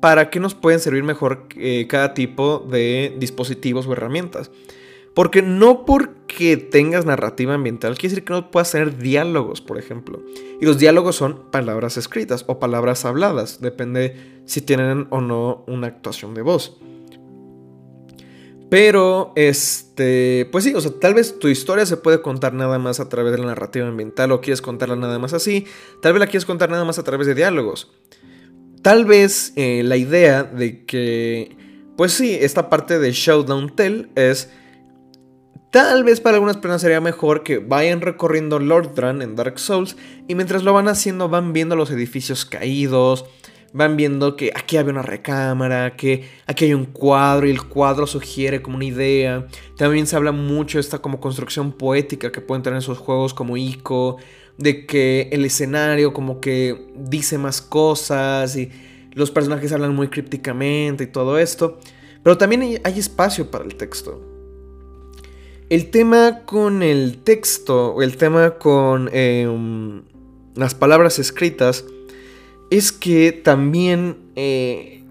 para 0.00 0.28
qué 0.28 0.38
nos 0.38 0.54
pueden 0.54 0.80
servir 0.80 1.02
mejor 1.02 1.48
eh, 1.56 1.86
cada 1.88 2.12
tipo 2.12 2.58
de 2.58 3.14
dispositivos 3.18 3.86
o 3.86 3.92
herramientas. 3.92 4.50
Porque 5.14 5.42
no 5.42 5.86
porque 5.86 6.56
tengas 6.56 7.06
narrativa 7.06 7.54
ambiental 7.54 7.96
quiere 7.96 8.14
decir 8.14 8.24
que 8.24 8.32
no 8.32 8.50
puedas 8.50 8.72
tener 8.72 8.98
diálogos, 8.98 9.60
por 9.60 9.78
ejemplo. 9.78 10.22
Y 10.60 10.66
los 10.66 10.78
diálogos 10.78 11.16
son 11.16 11.50
palabras 11.50 11.96
escritas 11.96 12.44
o 12.48 12.58
palabras 12.58 13.04
habladas, 13.04 13.60
depende 13.60 14.42
si 14.44 14.60
tienen 14.60 15.06
o 15.10 15.20
no 15.20 15.64
una 15.68 15.86
actuación 15.86 16.34
de 16.34 16.42
voz. 16.42 16.76
Pero, 18.70 19.32
este, 19.36 20.48
pues 20.50 20.64
sí, 20.64 20.74
o 20.74 20.80
sea, 20.80 20.90
tal 21.00 21.14
vez 21.14 21.38
tu 21.38 21.48
historia 21.48 21.86
se 21.86 21.96
puede 21.96 22.22
contar 22.22 22.54
nada 22.54 22.78
más 22.78 22.98
a 22.98 23.08
través 23.08 23.32
de 23.32 23.38
la 23.38 23.46
narrativa 23.46 23.86
ambiental 23.86 24.32
o 24.32 24.40
quieres 24.40 24.62
contarla 24.62 24.96
nada 24.96 25.18
más 25.18 25.32
así, 25.32 25.66
tal 26.02 26.12
vez 26.12 26.20
la 26.20 26.26
quieres 26.26 26.46
contar 26.46 26.70
nada 26.70 26.84
más 26.84 26.98
a 26.98 27.04
través 27.04 27.26
de 27.26 27.34
diálogos. 27.34 27.92
Tal 28.82 29.04
vez 29.04 29.52
eh, 29.56 29.82
la 29.82 29.96
idea 29.96 30.44
de 30.44 30.84
que, 30.84 31.56
pues 31.96 32.12
sí, 32.12 32.36
esta 32.38 32.68
parte 32.68 32.98
de 32.98 33.12
Showdown 33.12 33.76
Tell 33.76 34.10
es, 34.14 34.50
tal 35.70 36.04
vez 36.04 36.20
para 36.20 36.36
algunas 36.36 36.56
personas 36.56 36.82
sería 36.82 37.00
mejor 37.00 37.42
que 37.42 37.58
vayan 37.58 38.00
recorriendo 38.00 38.58
Lordran 38.58 39.22
en 39.22 39.36
Dark 39.36 39.58
Souls 39.58 39.96
y 40.28 40.34
mientras 40.34 40.64
lo 40.64 40.72
van 40.72 40.88
haciendo 40.88 41.28
van 41.28 41.52
viendo 41.52 41.76
los 41.76 41.90
edificios 41.90 42.44
caídos, 42.44 43.24
van 43.74 43.96
viendo 43.96 44.36
que 44.36 44.52
aquí 44.54 44.76
había 44.76 44.92
una 44.92 45.02
recámara, 45.02 45.96
que 45.96 46.24
aquí 46.46 46.66
hay 46.66 46.74
un 46.74 46.86
cuadro 46.86 47.48
y 47.48 47.50
el 47.50 47.64
cuadro 47.64 48.06
sugiere 48.06 48.62
como 48.62 48.76
una 48.76 48.84
idea. 48.84 49.48
También 49.76 50.06
se 50.06 50.14
habla 50.14 50.30
mucho 50.30 50.78
de 50.78 50.80
esta 50.80 51.00
como 51.00 51.20
construcción 51.20 51.72
poética 51.72 52.30
que 52.30 52.40
pueden 52.40 52.62
tener 52.62 52.78
esos 52.78 52.98
juegos 52.98 53.34
como 53.34 53.56
Ico, 53.56 54.18
de 54.58 54.86
que 54.86 55.28
el 55.32 55.44
escenario 55.44 56.12
como 56.12 56.40
que 56.40 56.86
dice 56.94 57.36
más 57.36 57.60
cosas 57.60 58.56
y 58.56 58.70
los 59.12 59.32
personajes 59.32 59.72
hablan 59.72 59.92
muy 59.92 60.06
crípticamente 60.06 61.04
y 61.04 61.08
todo 61.08 61.36
esto. 61.36 61.80
Pero 62.22 62.38
también 62.38 62.80
hay 62.84 62.98
espacio 62.98 63.50
para 63.50 63.64
el 63.64 63.74
texto. 63.74 64.22
El 65.68 65.90
tema 65.90 66.42
con 66.46 66.84
el 66.84 67.18
texto, 67.24 68.00
el 68.02 68.16
tema 68.18 68.52
con 68.52 69.10
em, 69.12 70.02
las 70.54 70.76
palabras 70.76 71.18
escritas, 71.18 71.84
es 72.76 72.90
que 72.90 73.30
también 73.30 74.16
eh, 74.34 75.04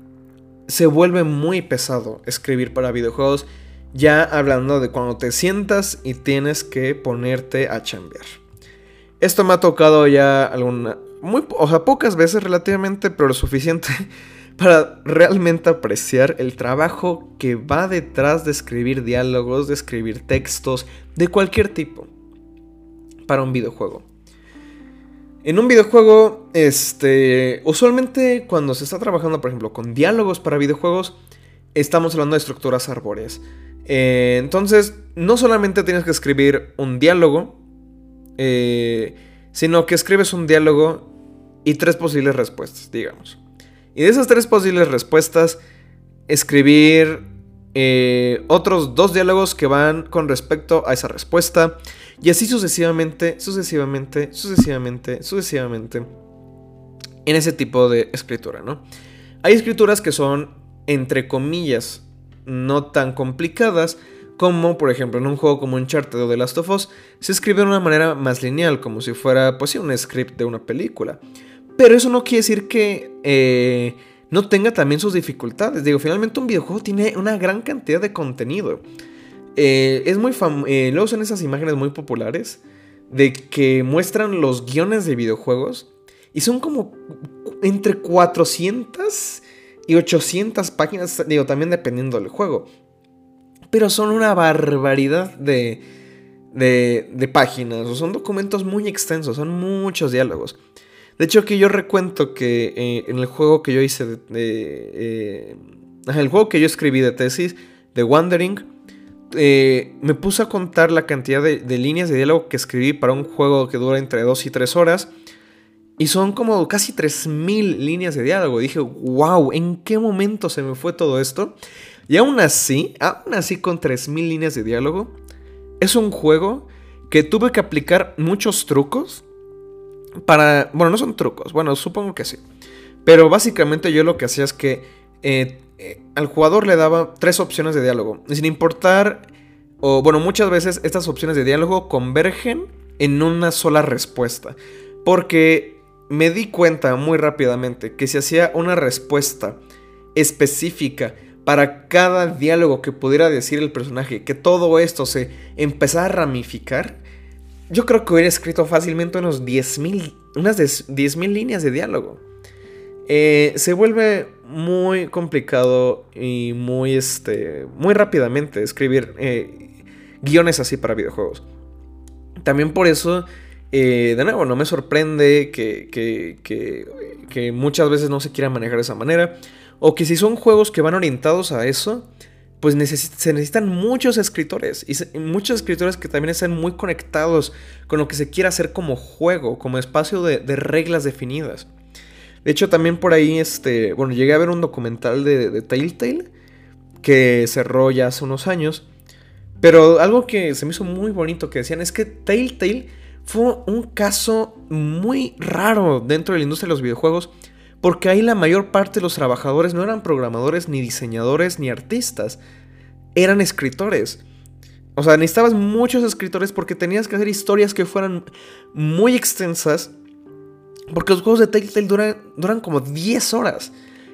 se 0.67 0.85
vuelve 0.85 1.23
muy 1.23 1.61
pesado 1.61 2.21
escribir 2.25 2.73
para 2.73 2.91
videojuegos, 2.91 3.45
ya 3.93 4.21
hablando 4.21 4.81
de 4.81 4.89
cuando 4.89 5.15
te 5.15 5.31
sientas 5.31 5.99
y 6.03 6.13
tienes 6.13 6.65
que 6.65 6.93
ponerte 6.93 7.69
a 7.69 7.81
chambear. 7.81 8.25
Esto 9.21 9.45
me 9.45 9.53
ha 9.53 9.61
tocado 9.61 10.07
ya 10.07 10.45
alguna, 10.45 10.97
muy, 11.21 11.45
o 11.57 11.69
sea, 11.69 11.85
pocas 11.85 12.17
veces 12.17 12.43
relativamente, 12.43 13.09
pero 13.09 13.29
lo 13.29 13.33
suficiente 13.33 13.87
para 14.57 15.01
realmente 15.05 15.69
apreciar 15.69 16.35
el 16.39 16.57
trabajo 16.57 17.33
que 17.39 17.55
va 17.55 17.87
detrás 17.87 18.43
de 18.43 18.51
escribir 18.51 19.05
diálogos, 19.05 19.69
de 19.69 19.75
escribir 19.75 20.27
textos, 20.27 20.85
de 21.15 21.29
cualquier 21.29 21.69
tipo, 21.69 22.07
para 23.25 23.41
un 23.41 23.53
videojuego. 23.53 24.12
En 25.45 25.59
un 25.59 25.67
videojuego, 25.67 26.49
este, 26.53 27.61
usualmente 27.65 28.45
cuando 28.47 28.73
se 28.75 28.85
está 28.85 28.97
trabajando, 28.97 29.41
por 29.41 29.49
ejemplo, 29.49 29.73
con 29.73 29.93
diálogos 29.93 30.39
para 30.39 30.57
videojuegos, 30.57 31.17
estamos 31.73 32.13
hablando 32.13 32.35
de 32.35 32.37
estructuras 32.37 32.87
arbóreas. 32.87 33.41
Eh, 33.85 34.37
entonces, 34.39 34.93
no 35.15 35.35
solamente 35.35 35.83
tienes 35.83 36.05
que 36.05 36.11
escribir 36.11 36.73
un 36.77 36.97
diálogo, 36.97 37.59
eh, 38.37 39.15
sino 39.51 39.85
que 39.85 39.95
escribes 39.95 40.31
un 40.31 40.47
diálogo 40.47 41.11
y 41.65 41.75
tres 41.75 41.97
posibles 41.97 42.37
respuestas, 42.37 42.89
digamos. 42.89 43.37
Y 43.95 44.03
de 44.03 44.07
esas 44.07 44.27
tres 44.27 44.47
posibles 44.47 44.87
respuestas, 44.87 45.59
escribir 46.29 47.32
eh, 47.75 48.43
otros 48.47 48.93
dos 48.95 49.13
diálogos 49.13 49.55
que 49.55 49.65
van 49.65 50.03
con 50.03 50.27
respecto 50.27 50.83
a 50.87 50.93
esa 50.93 51.07
respuesta. 51.07 51.77
Y 52.21 52.29
así 52.29 52.45
sucesivamente, 52.45 53.39
sucesivamente, 53.39 54.33
sucesivamente, 54.33 55.23
sucesivamente. 55.23 56.05
En 57.25 57.35
ese 57.35 57.53
tipo 57.53 57.89
de 57.89 58.09
escritura, 58.13 58.61
¿no? 58.61 58.81
Hay 59.43 59.53
escrituras 59.53 60.01
que 60.01 60.11
son, 60.11 60.51
entre 60.87 61.27
comillas, 61.27 62.03
no 62.45 62.85
tan 62.87 63.13
complicadas. 63.13 63.97
Como 64.37 64.79
por 64.79 64.89
ejemplo 64.89 65.19
en 65.19 65.27
un 65.27 65.37
juego 65.37 65.59
como 65.59 65.77
Uncharted 65.77 66.19
o 66.19 66.27
The 66.27 66.37
Last 66.37 66.57
of 66.57 66.69
Us, 66.69 66.89
se 67.19 67.31
escribe 67.31 67.61
de 67.61 67.67
una 67.67 67.79
manera 67.79 68.15
más 68.15 68.41
lineal, 68.41 68.81
como 68.81 68.99
si 68.99 69.13
fuera, 69.13 69.57
pues 69.59 69.71
sí, 69.71 69.77
un 69.77 69.95
script 69.95 70.37
de 70.37 70.43
una 70.43 70.65
película. 70.65 71.19
Pero 71.77 71.95
eso 71.95 72.09
no 72.09 72.23
quiere 72.23 72.37
decir 72.37 72.67
que 72.67 73.11
eh, 73.23 73.95
no 74.33 74.49
tenga 74.49 74.73
también 74.73 74.99
sus 74.99 75.13
dificultades. 75.13 75.83
Digo, 75.83 75.99
finalmente 75.99 76.39
un 76.39 76.47
videojuego 76.47 76.81
tiene 76.81 77.13
una 77.15 77.37
gran 77.37 77.61
cantidad 77.61 78.01
de 78.01 78.11
contenido. 78.13 78.81
Eh, 79.55 80.01
es 80.07 80.17
muy 80.17 80.33
famoso. 80.33 80.65
Eh, 80.67 80.89
luego 80.91 81.05
son 81.05 81.21
esas 81.21 81.43
imágenes 81.43 81.75
muy 81.75 81.91
populares 81.91 82.63
de 83.11 83.31
que 83.31 83.83
muestran 83.83 84.41
los 84.41 84.65
guiones 84.65 85.05
de 85.05 85.15
videojuegos. 85.15 85.93
Y 86.33 86.41
son 86.41 86.59
como 86.59 86.93
entre 87.61 87.93
400 87.93 89.43
y 89.85 89.93
800 89.93 90.71
páginas. 90.71 91.23
Digo, 91.27 91.45
también 91.45 91.69
dependiendo 91.69 92.19
del 92.19 92.27
juego. 92.27 92.65
Pero 93.69 93.91
son 93.91 94.09
una 94.09 94.33
barbaridad 94.33 95.35
de, 95.35 95.79
de, 96.55 97.27
páginas. 97.27 97.87
Son 97.99 98.11
documentos 98.11 98.63
muy 98.63 98.87
extensos. 98.87 99.35
Son 99.35 99.49
muchos 99.49 100.11
diálogos. 100.11 100.57
De 101.17 101.25
hecho, 101.25 101.45
que 101.45 101.57
yo 101.57 101.69
recuento 101.69 102.33
que 102.33 102.73
eh, 102.75 103.05
en 103.07 103.19
el 103.19 103.25
juego 103.25 103.63
que 103.63 103.73
yo 103.73 103.81
hice 103.81 104.05
de... 104.05 104.19
Eh, 104.29 105.55
el 106.07 106.27
juego 106.27 106.49
que 106.49 106.59
yo 106.59 106.65
escribí 106.65 106.99
de 106.99 107.11
tesis, 107.11 107.55
de 107.95 108.03
Wandering, 108.03 108.65
eh, 109.35 109.95
me 110.01 110.13
puse 110.13 110.43
a 110.43 110.47
contar 110.47 110.91
la 110.91 111.05
cantidad 111.05 111.41
de, 111.41 111.77
líneas 111.77 112.09
de 112.09 112.15
diálogo 112.15 112.49
que 112.49 112.57
escribí 112.57 112.93
para 112.93 113.13
un 113.13 113.23
juego 113.23 113.67
que 113.67 113.77
dura 113.77 113.97
entre 113.97 114.21
2 114.21 114.45
y 114.45 114.49
3 114.49 114.75
horas. 114.75 115.09
Y 115.97 116.07
son 116.07 116.31
como 116.33 116.67
casi 116.67 116.93
3.000 116.93 117.77
líneas 117.77 118.15
de 118.15 118.23
diálogo. 118.23 118.59
Y 118.59 118.63
dije, 118.63 118.79
wow, 118.79 119.51
¿en 119.53 119.77
qué 119.77 119.99
momento 119.99 120.49
se 120.49 120.63
me 120.63 120.75
fue 120.75 120.93
todo 120.93 121.19
esto? 121.19 121.55
Y 122.07 122.17
aún 122.17 122.39
así, 122.39 122.95
aún 122.99 123.33
así 123.33 123.57
con 123.57 123.79
3.000 123.79 124.27
líneas 124.27 124.55
de 124.55 124.63
diálogo, 124.63 125.13
es 125.79 125.95
un 125.95 126.11
juego 126.11 126.67
que 127.09 127.23
tuve 127.23 127.51
que 127.51 127.59
aplicar 127.59 128.15
muchos 128.17 128.65
trucos 128.65 129.23
para... 130.25 130.69
Bueno, 130.73 130.91
no 130.91 130.97
son 130.97 131.15
trucos, 131.15 131.53
bueno, 131.53 131.75
supongo 131.75 132.15
que 132.15 132.25
sí. 132.25 132.37
Pero 133.05 133.29
básicamente 133.29 133.91
yo 133.91 134.03
lo 134.03 134.17
que 134.17 134.25
hacía 134.25 134.43
es 134.43 134.53
que 134.53 134.83
eh, 135.21 135.59
eh, 135.77 136.01
al 136.15 136.27
jugador 136.27 136.65
le 136.67 136.75
daba 136.75 137.13
tres 137.15 137.39
opciones 137.39 137.75
de 137.75 137.83
diálogo. 137.83 138.23
Sin 138.29 138.45
importar... 138.45 139.27
O 139.85 140.01
bueno, 140.01 140.21
muchas 140.21 140.49
veces 140.49 140.79
estas 140.83 141.09
opciones 141.09 141.35
de 141.35 141.43
diálogo 141.43 141.89
convergen 141.89 142.67
en 142.99 143.21
una 143.21 143.51
sola 143.51 143.81
respuesta. 143.81 144.55
Porque 145.03 145.77
me 146.09 146.29
di 146.29 146.47
cuenta 146.47 146.95
muy 146.95 147.17
rápidamente 147.17 147.95
que 147.95 148.07
si 148.07 148.17
hacía 148.17 148.51
una 148.53 148.75
respuesta 148.75 149.57
específica 150.15 151.15
para 151.43 151.87
cada 151.87 152.27
diálogo 152.27 152.81
que 152.81 152.91
pudiera 152.91 153.29
decir 153.29 153.59
el 153.59 153.71
personaje, 153.71 154.23
que 154.23 154.33
todo 154.33 154.79
esto 154.79 155.05
se 155.05 155.31
empezara 155.57 156.05
a 156.05 156.09
ramificar, 156.09 157.02
yo 157.73 157.85
creo 157.85 158.05
que 158.05 158.13
hubiera 158.13 158.29
escrito 158.29 158.65
fácilmente 158.65 159.17
unos 159.17 159.43
10.000, 159.43 160.13
unas 160.35 160.57
10.000 160.59 161.27
líneas 161.31 161.63
de 161.63 161.71
diálogo. 161.71 162.19
Eh, 163.07 163.53
se 163.55 163.73
vuelve 163.73 164.27
muy 164.45 165.07
complicado 165.07 166.05
y 166.13 166.53
muy, 166.55 166.93
este, 166.93 167.65
muy 167.75 167.93
rápidamente 167.93 168.63
escribir 168.63 169.15
eh, 169.17 169.83
guiones 170.21 170.59
así 170.59 170.77
para 170.77 170.93
videojuegos. 170.93 171.43
También 172.43 172.73
por 172.73 172.87
eso, 172.87 173.25
eh, 173.71 174.13
de 174.15 174.23
nuevo, 174.23 174.45
no 174.45 174.55
me 174.55 174.65
sorprende 174.65 175.49
que, 175.51 175.89
que, 175.91 176.37
que 177.29 177.51
muchas 177.51 177.89
veces 177.89 178.09
no 178.09 178.19
se 178.19 178.31
quiera 178.31 178.49
manejar 178.49 178.77
de 178.77 178.83
esa 178.83 178.95
manera. 178.95 179.37
O 179.79 179.95
que 179.95 180.05
si 180.05 180.15
son 180.15 180.35
juegos 180.35 180.71
que 180.71 180.81
van 180.81 180.93
orientados 180.93 181.51
a 181.51 181.67
eso, 181.67 182.07
pues 182.63 182.75
se 182.75 183.33
necesitan 183.33 183.67
muchos 183.67 184.17
escritores 184.17 184.85
y 184.87 185.17
muchos 185.19 185.57
escritores 185.57 185.97
que 185.97 186.07
también 186.07 186.29
estén 186.29 186.51
muy 186.51 186.71
conectados 186.77 187.51
con 187.87 187.99
lo 187.99 188.07
que 188.07 188.15
se 188.15 188.29
quiere 188.29 188.47
hacer 188.47 188.71
como 188.71 188.95
juego, 188.95 189.59
como 189.59 189.77
espacio 189.77 190.23
de, 190.23 190.39
reglas 190.55 191.03
definidas. 191.03 191.67
De 192.45 192.51
hecho, 192.51 192.69
también 192.69 192.95
por 192.95 193.13
ahí, 193.13 193.37
este, 193.37 193.91
bueno, 193.91 194.13
llegué 194.13 194.33
a 194.33 194.37
ver 194.37 194.49
un 194.49 194.61
documental 194.61 195.25
de, 195.25 195.49
de 195.49 195.61
Telltale 195.61 196.31
que 197.01 197.43
cerró 197.49 197.91
ya 197.91 198.07
hace 198.07 198.23
unos 198.23 198.47
años, 198.47 198.87
pero 199.59 199.99
algo 199.99 200.25
que 200.25 200.55
se 200.55 200.65
me 200.65 200.71
hizo 200.71 200.85
muy 200.85 201.11
bonito 201.11 201.49
que 201.49 201.59
decían 201.59 201.81
es 201.81 201.91
que 201.91 202.05
Telltale 202.05 202.87
fue 203.25 203.57
un 203.67 203.89
caso 203.93 204.55
muy 204.69 205.35
raro 205.37 205.99
dentro 205.99 206.31
de 206.31 206.39
la 206.39 206.43
industria 206.43 206.67
de 206.67 206.75
los 206.75 206.81
videojuegos 206.81 207.29
porque 207.83 208.07
ahí 208.07 208.21
la 208.21 208.33
mayor 208.33 208.67
parte 208.67 209.01
de 209.01 209.01
los 209.01 209.15
trabajadores 209.15 209.73
no 209.73 209.83
eran 209.83 210.03
programadores, 210.03 210.69
ni 210.69 210.79
diseñadores, 210.79 211.59
ni 211.59 211.69
artistas, 211.69 212.39
eran 213.13 213.41
escritores. 213.41 214.23
O 214.95 215.03
sea, 215.03 215.17
necesitabas 215.17 215.53
muchos 215.53 216.01
escritores 216.05 216.53
porque 216.53 216.75
tenías 216.75 217.09
que 217.09 217.17
hacer 217.17 217.27
historias 217.27 217.73
que 217.73 217.83
fueran 217.83 218.23
muy 218.73 219.15
extensas. 219.15 219.91
Porque 220.93 221.11
los 221.11 221.23
juegos 221.23 221.41
de 221.41 221.47
Telltale 221.47 221.87
duran, 221.87 222.17
duran 222.37 222.61
como 222.61 222.79
10 222.79 223.33
horas. 223.33 223.73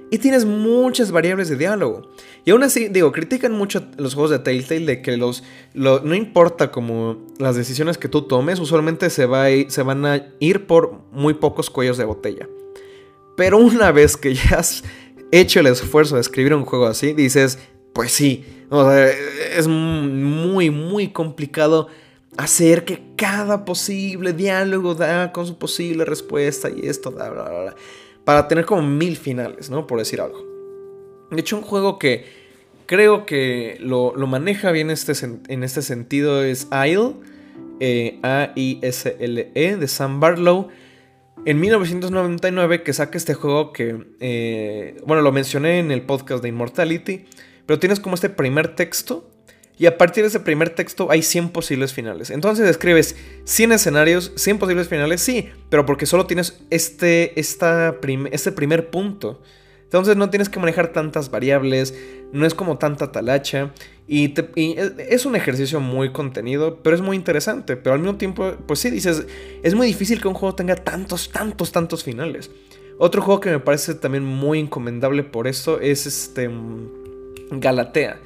Y 0.10 0.17
tienes 0.17 0.45
muchas 0.45 1.12
variables 1.12 1.47
de 1.49 1.55
diálogo. 1.55 2.10
Y 2.45 2.49
aún 2.49 2.63
así, 2.63 2.88
digo, 2.88 3.12
critican 3.12 3.51
mucho 3.51 3.84
los 3.97 4.15
juegos 4.15 4.32
de 4.32 4.39
Telltale 4.39 4.88
de 4.88 5.03
que 5.03 5.15
los, 5.15 5.43
no 5.75 6.15
importa 6.15 6.71
como 6.71 7.27
las 7.38 7.55
decisiones 7.55 7.99
que 7.99 8.08
tú 8.08 8.23
tomes, 8.23 8.60
usualmente 8.60 9.12
se, 9.12 9.27
va 9.27 9.45
se 9.67 9.84
van 9.84 10.08
a 10.08 10.25
ir 10.39 10.65
por 10.65 11.03
muy 11.12 11.36
pocos 11.36 11.69
cuellos 11.69 11.99
de 11.99 12.05
botella. 12.05 12.47
Pero 13.39 13.58
una 13.58 13.93
vez 13.93 14.17
que 14.17 14.34
ya 14.36 14.58
has 14.58 14.84
hecho 15.32 15.62
el 15.62 15.67
esfuerzo 15.67 16.15
de 16.15 16.21
escribir 16.21 16.54
un 16.54 16.65
juego 16.65 16.88
así, 16.88 17.13
dices, 17.13 17.58
pues 17.93 18.12
sí, 18.12 18.43
es 19.56 19.65
muy, 19.65 20.69
muy 20.71 21.13
complicado 21.13 21.88
hacer 22.36 22.84
que 22.84 23.02
cada 23.15 23.63
posible 23.63 24.34
diálogo 24.34 24.93
da 24.93 25.32
con 25.32 25.47
su 25.47 25.58
posible 25.58 26.04
respuesta 26.04 26.69
y 26.69 26.86
esto, 26.86 27.12
bla, 27.12 27.30
bla, 27.30 27.43
bla, 27.43 27.75
para 28.25 28.45
tener 28.49 28.65
como 28.65 28.82
mil 28.82 29.15
finales, 29.15 29.69
¿no? 29.69 29.88
Por 29.88 29.99
decir 29.99 30.19
algo. 30.19 30.45
De 31.32 31.39
hecho, 31.39 31.56
un 31.56 31.63
juego 31.63 31.97
que 31.97 32.25
creo 32.88 33.25
que 33.25 33.78
lo, 33.80 34.12
maneja 34.28 34.69
bien 34.71 34.89
este, 34.89 35.13
en 35.47 35.63
este 35.63 35.82
sentido 35.82 36.43
es 36.43 36.67
Isle, 36.73 37.13
eh, 37.80 38.19
A-I-S-L-E, 38.21 39.78
de 39.78 39.88
Sam 39.88 40.19
Barlow 40.19 40.67
en 41.45 41.60
1999 41.60 42.84
que 42.84 42.93
saca 42.93 43.17
este 43.17 43.34
juego 43.34 43.73
que, 43.73 44.06
eh, 44.19 45.02
bueno, 45.06 45.21
lo 45.21 45.32
mencioné 45.32 45.80
en 45.80 45.91
el 45.91 46.02
podcast 46.02 46.43
de 46.43 46.49
Immortality, 46.49 47.25
pero 47.65 47.80
tienes 47.80 47.99
como 47.99 48.15
este 48.15 48.30
primer 48.30 48.75
texto 48.75 49.30
y 49.80 49.86
a 49.86 49.97
partir 49.97 50.23
de 50.23 50.28
ese 50.28 50.41
primer 50.41 50.71
texto 50.71 51.10
hay 51.10 51.23
100 51.23 51.49
posibles 51.49 51.93
finales. 51.93 52.30
Entonces 52.30 52.69
escribes 52.69 53.15
100 53.45 53.71
escenarios, 53.71 54.34
100 54.36 54.60
posibles 54.60 54.89
finales, 54.89 55.21
sí, 55.21 55.49
pero 55.69 55.86
porque 55.86 56.06
solo 56.06 56.28
tienes 56.28 56.60
este, 56.69 57.39
esta 57.39 57.95
este 58.32 58.52
primer 58.52 58.90
punto. 58.90 59.42
Entonces 59.90 60.17
no 60.17 60.29
tienes 60.29 60.50
que 60.50 60.60
manejar 60.60 60.94
tantas 60.94 61.31
variables, 61.31 61.96
no 62.31 62.46
es 62.46 62.54
como 62.54 62.77
tanta 62.77 63.12
talacha. 63.12 63.73
Y, 64.08 64.35
es 64.56 65.25
un 65.25 65.35
ejercicio 65.35 65.79
muy 65.79 66.12
contenido, 66.12 66.77
pero 66.83 66.96
es 66.96 67.02
muy 67.02 67.17
interesante. 67.17 67.75
Pero 67.75 67.96
al 67.96 68.00
mismo 68.00 68.15
tiempo, 68.15 68.54
pues 68.67 68.81
sí, 68.81 68.92
dices, 68.92 69.25
es 69.63 69.73
muy 69.73 69.87
difícil 69.87 70.21
que 70.21 70.27
un 70.27 70.35
juego 70.35 70.54
tenga 70.54 70.75
tantos, 70.75 71.31
tantos, 71.31 71.71
tantos 71.71 72.04
finales. 72.04 72.52
Otro 73.00 73.23
juego 73.23 73.40
que 73.40 73.50
me 73.50 73.60
parece 73.60 73.96
también 73.96 74.23
muy 74.23 74.60
encomendable 74.60 75.23
por 75.23 75.48
eso 75.48 75.79
es 75.79 76.06
este 76.06 76.52
Galatea. 77.50 78.19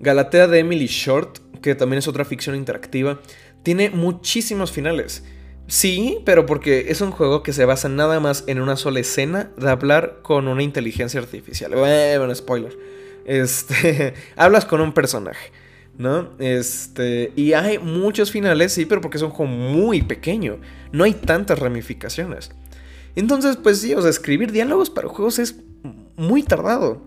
Galatea 0.00 0.48
de 0.48 0.58
Emily 0.58 0.88
Short, 0.88 1.38
que 1.62 1.76
también 1.76 1.98
es 1.98 2.08
otra 2.08 2.24
ficción 2.24 2.56
interactiva, 2.56 3.20
tiene 3.62 3.90
muchísimos 3.90 4.72
finales. 4.72 5.22
Sí, 5.66 6.18
pero 6.24 6.44
porque 6.44 6.90
es 6.90 7.00
un 7.00 7.10
juego 7.10 7.42
que 7.42 7.52
se 7.52 7.64
basa 7.64 7.88
nada 7.88 8.20
más 8.20 8.44
en 8.46 8.60
una 8.60 8.76
sola 8.76 9.00
escena 9.00 9.50
de 9.56 9.70
hablar 9.70 10.18
con 10.22 10.46
una 10.46 10.62
inteligencia 10.62 11.20
artificial. 11.20 11.72
Bueno, 11.74 12.34
spoiler. 12.34 12.76
Este, 13.24 14.14
hablas 14.36 14.66
con 14.66 14.82
un 14.82 14.92
personaje, 14.92 15.52
¿no? 15.96 16.30
Este, 16.38 17.32
y 17.34 17.54
hay 17.54 17.78
muchos 17.78 18.30
finales, 18.30 18.72
sí, 18.72 18.84
pero 18.84 19.00
porque 19.00 19.16
es 19.16 19.22
un 19.22 19.30
juego 19.30 19.50
muy 19.50 20.02
pequeño. 20.02 20.58
No 20.92 21.04
hay 21.04 21.14
tantas 21.14 21.58
ramificaciones. 21.58 22.50
Entonces, 23.16 23.56
pues 23.56 23.80
sí, 23.80 23.94
o 23.94 24.02
sea, 24.02 24.10
escribir 24.10 24.52
diálogos 24.52 24.90
para 24.90 25.08
juegos 25.08 25.38
es 25.38 25.56
muy 26.16 26.42
tardado. 26.42 27.00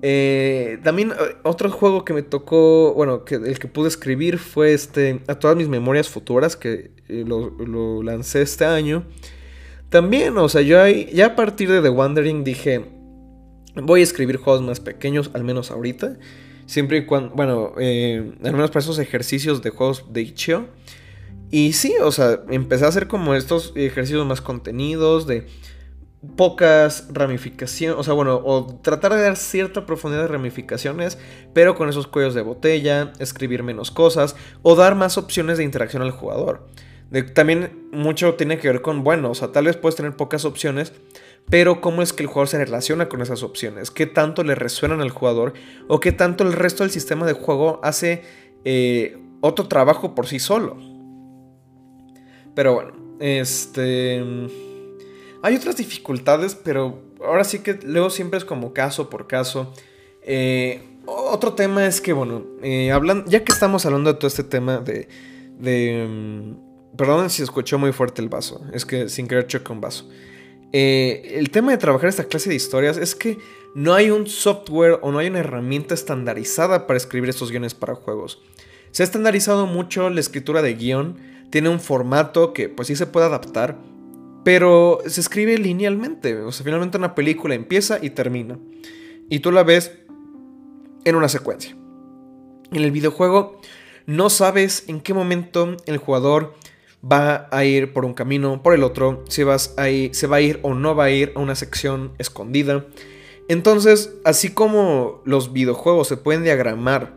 Eh, 0.00 0.78
también 0.84 1.10
eh, 1.10 1.36
otro 1.42 1.70
juego 1.70 2.04
que 2.04 2.12
me 2.12 2.22
tocó, 2.22 2.94
bueno, 2.94 3.24
que 3.24 3.36
el 3.36 3.58
que 3.58 3.66
pude 3.66 3.88
escribir 3.88 4.38
fue 4.38 4.72
este, 4.72 5.22
a 5.26 5.34
todas 5.36 5.56
mis 5.56 5.68
memorias 5.68 6.08
futuras, 6.08 6.56
que 6.56 6.92
eh, 7.08 7.24
lo, 7.26 8.02
lancé 8.02 8.42
este 8.42 8.64
año. 8.64 9.04
También, 9.88 10.36
o 10.38 10.48
sea, 10.48 10.60
yo 10.60 10.86
ya 10.86 11.26
a 11.26 11.36
partir 11.36 11.70
de 11.70 11.80
The 11.80 11.88
Wandering 11.88 12.44
dije, 12.44 12.84
voy 13.74 14.00
a 14.00 14.02
escribir 14.02 14.36
juegos 14.36 14.62
más 14.62 14.80
pequeños, 14.80 15.30
al 15.34 15.44
menos 15.44 15.70
ahorita. 15.70 16.18
Siempre 16.66 16.98
y 16.98 17.06
cuando, 17.06 17.34
bueno, 17.34 17.72
al 17.76 18.52
menos 18.52 18.70
para 18.70 18.80
esos 18.80 18.98
ejercicios 18.98 19.62
de 19.62 19.70
juegos 19.70 20.12
de 20.12 20.20
Itch.io. 20.20 20.66
Y 21.50 21.72
sí, 21.72 21.94
o 22.02 22.12
sea, 22.12 22.42
empecé 22.50 22.84
a 22.84 22.88
hacer 22.88 23.08
como 23.08 23.34
estos 23.34 23.72
ejercicios 23.74 24.26
más 24.26 24.42
contenidos, 24.42 25.26
de 25.26 25.46
pocas 26.36 27.08
ramificaciones, 27.12 27.96
o 27.96 28.02
sea, 28.02 28.14
bueno, 28.14 28.40
o 28.44 28.66
tratar 28.82 29.14
de 29.14 29.22
dar 29.22 29.36
cierta 29.36 29.86
profundidad 29.86 30.22
de 30.22 30.28
ramificaciones, 30.28 31.18
pero 31.52 31.76
con 31.76 31.88
esos 31.88 32.08
cuellos 32.08 32.34
de 32.34 32.42
botella, 32.42 33.12
escribir 33.20 33.62
menos 33.62 33.90
cosas, 33.90 34.34
o 34.62 34.74
dar 34.74 34.96
más 34.96 35.16
opciones 35.16 35.58
de 35.58 35.64
interacción 35.64 36.02
al 36.02 36.10
jugador. 36.10 36.66
también 37.34 37.88
mucho 37.92 38.34
tiene 38.34 38.58
que 38.58 38.68
ver 38.68 38.82
con, 38.82 39.04
bueno, 39.04 39.30
o 39.30 39.34
sea, 39.34 39.52
tal 39.52 39.66
vez 39.66 39.76
puedes 39.76 39.94
tener 39.94 40.16
pocas 40.16 40.44
opciones, 40.44 40.92
pero 41.48 41.80
cómo 41.80 42.02
es 42.02 42.12
que 42.12 42.24
el 42.24 42.26
jugador 42.26 42.48
se 42.48 42.58
relaciona 42.58 43.08
con 43.08 43.22
esas 43.22 43.44
opciones, 43.44 43.90
qué 43.92 44.06
tanto 44.06 44.42
le 44.42 44.56
resuenan 44.56 45.00
al 45.00 45.10
jugador, 45.10 45.54
o 45.86 46.00
qué 46.00 46.10
tanto 46.10 46.42
el 46.42 46.52
resto 46.52 46.82
del 46.82 46.90
sistema 46.90 47.26
de 47.26 47.32
juego 47.32 47.80
hace 47.84 48.22
eh, 48.64 49.16
otro 49.40 49.68
trabajo 49.68 50.16
por 50.16 50.26
sí 50.26 50.40
solo. 50.40 50.76
Pero 52.56 52.74
bueno, 52.74 52.92
este... 53.20 54.67
Hay 55.42 55.56
otras 55.56 55.76
dificultades, 55.76 56.54
pero 56.54 57.00
ahora 57.24 57.44
sí 57.44 57.60
que 57.60 57.78
luego 57.84 58.10
siempre 58.10 58.38
es 58.38 58.44
como 58.44 58.72
caso 58.72 59.08
por 59.08 59.26
caso. 59.26 59.72
Eh, 60.22 60.82
otro 61.06 61.54
tema 61.54 61.86
es 61.86 62.00
que, 62.00 62.12
bueno, 62.12 62.44
eh, 62.62 62.92
ya 63.26 63.44
que 63.44 63.52
estamos 63.52 63.86
hablando 63.86 64.12
de 64.12 64.18
todo 64.18 64.28
este 64.28 64.44
tema 64.44 64.78
de... 64.78 65.08
de 65.58 66.06
mm, 66.08 66.96
perdón 66.96 67.30
si 67.30 67.42
escuchó 67.42 67.78
muy 67.78 67.92
fuerte 67.92 68.20
el 68.20 68.28
vaso, 68.28 68.60
es 68.72 68.84
que 68.84 69.08
sin 69.08 69.28
querer 69.28 69.46
choque 69.46 69.72
un 69.72 69.80
vaso. 69.80 70.08
Eh, 70.72 71.34
el 71.36 71.50
tema 71.50 71.70
de 71.70 71.78
trabajar 71.78 72.08
esta 72.08 72.24
clase 72.24 72.50
de 72.50 72.56
historias 72.56 72.98
es 72.98 73.14
que 73.14 73.38
no 73.74 73.94
hay 73.94 74.10
un 74.10 74.26
software 74.26 74.98
o 75.02 75.12
no 75.12 75.18
hay 75.18 75.28
una 75.28 75.38
herramienta 75.38 75.94
estandarizada 75.94 76.86
para 76.86 76.96
escribir 76.96 77.30
estos 77.30 77.50
guiones 77.50 77.74
para 77.74 77.94
juegos. 77.94 78.42
Se 78.90 79.02
ha 79.02 79.06
estandarizado 79.06 79.66
mucho 79.66 80.10
la 80.10 80.20
escritura 80.20 80.60
de 80.62 80.74
guion, 80.74 81.16
tiene 81.50 81.68
un 81.68 81.80
formato 81.80 82.52
que 82.52 82.68
pues 82.68 82.88
sí 82.88 82.96
se 82.96 83.06
puede 83.06 83.26
adaptar, 83.26 83.78
pero 84.48 85.00
se 85.06 85.20
escribe 85.20 85.58
linealmente. 85.58 86.34
O 86.40 86.52
sea, 86.52 86.64
finalmente 86.64 86.96
una 86.96 87.14
película 87.14 87.54
empieza 87.54 87.98
y 88.00 88.08
termina. 88.08 88.58
Y 89.28 89.40
tú 89.40 89.52
la 89.52 89.62
ves 89.62 89.92
en 91.04 91.16
una 91.16 91.28
secuencia. 91.28 91.76
En 92.72 92.82
el 92.82 92.90
videojuego 92.90 93.60
no 94.06 94.30
sabes 94.30 94.84
en 94.86 95.02
qué 95.02 95.12
momento 95.12 95.76
el 95.84 95.98
jugador 95.98 96.54
va 97.04 97.46
a 97.50 97.66
ir 97.66 97.92
por 97.92 98.06
un 98.06 98.14
camino, 98.14 98.62
por 98.62 98.72
el 98.72 98.84
otro, 98.84 99.22
si 99.28 99.42
se 100.12 100.26
va 100.26 100.36
a 100.36 100.40
ir 100.40 100.60
o 100.62 100.72
no 100.72 100.96
va 100.96 101.04
a 101.04 101.10
ir 101.10 101.32
a 101.36 101.40
una 101.40 101.54
sección 101.54 102.12
escondida. 102.16 102.86
Entonces, 103.50 104.14
así 104.24 104.54
como 104.54 105.20
los 105.26 105.52
videojuegos 105.52 106.08
se 106.08 106.16
pueden 106.16 106.44
diagramar 106.44 107.14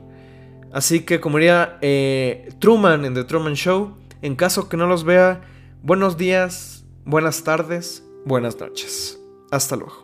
Así 0.72 1.00
que 1.00 1.20
como 1.20 1.38
diría 1.38 1.78
eh, 1.80 2.48
Truman 2.58 3.04
en 3.04 3.14
The 3.14 3.24
Truman 3.24 3.54
Show, 3.54 3.96
en 4.22 4.34
caso 4.34 4.68
que 4.68 4.76
no 4.76 4.86
los 4.86 5.04
vea, 5.04 5.42
buenos 5.82 6.16
días, 6.16 6.84
buenas 7.04 7.44
tardes, 7.44 8.04
buenas 8.24 8.58
noches. 8.58 9.20
Hasta 9.50 9.76
luego. 9.76 10.03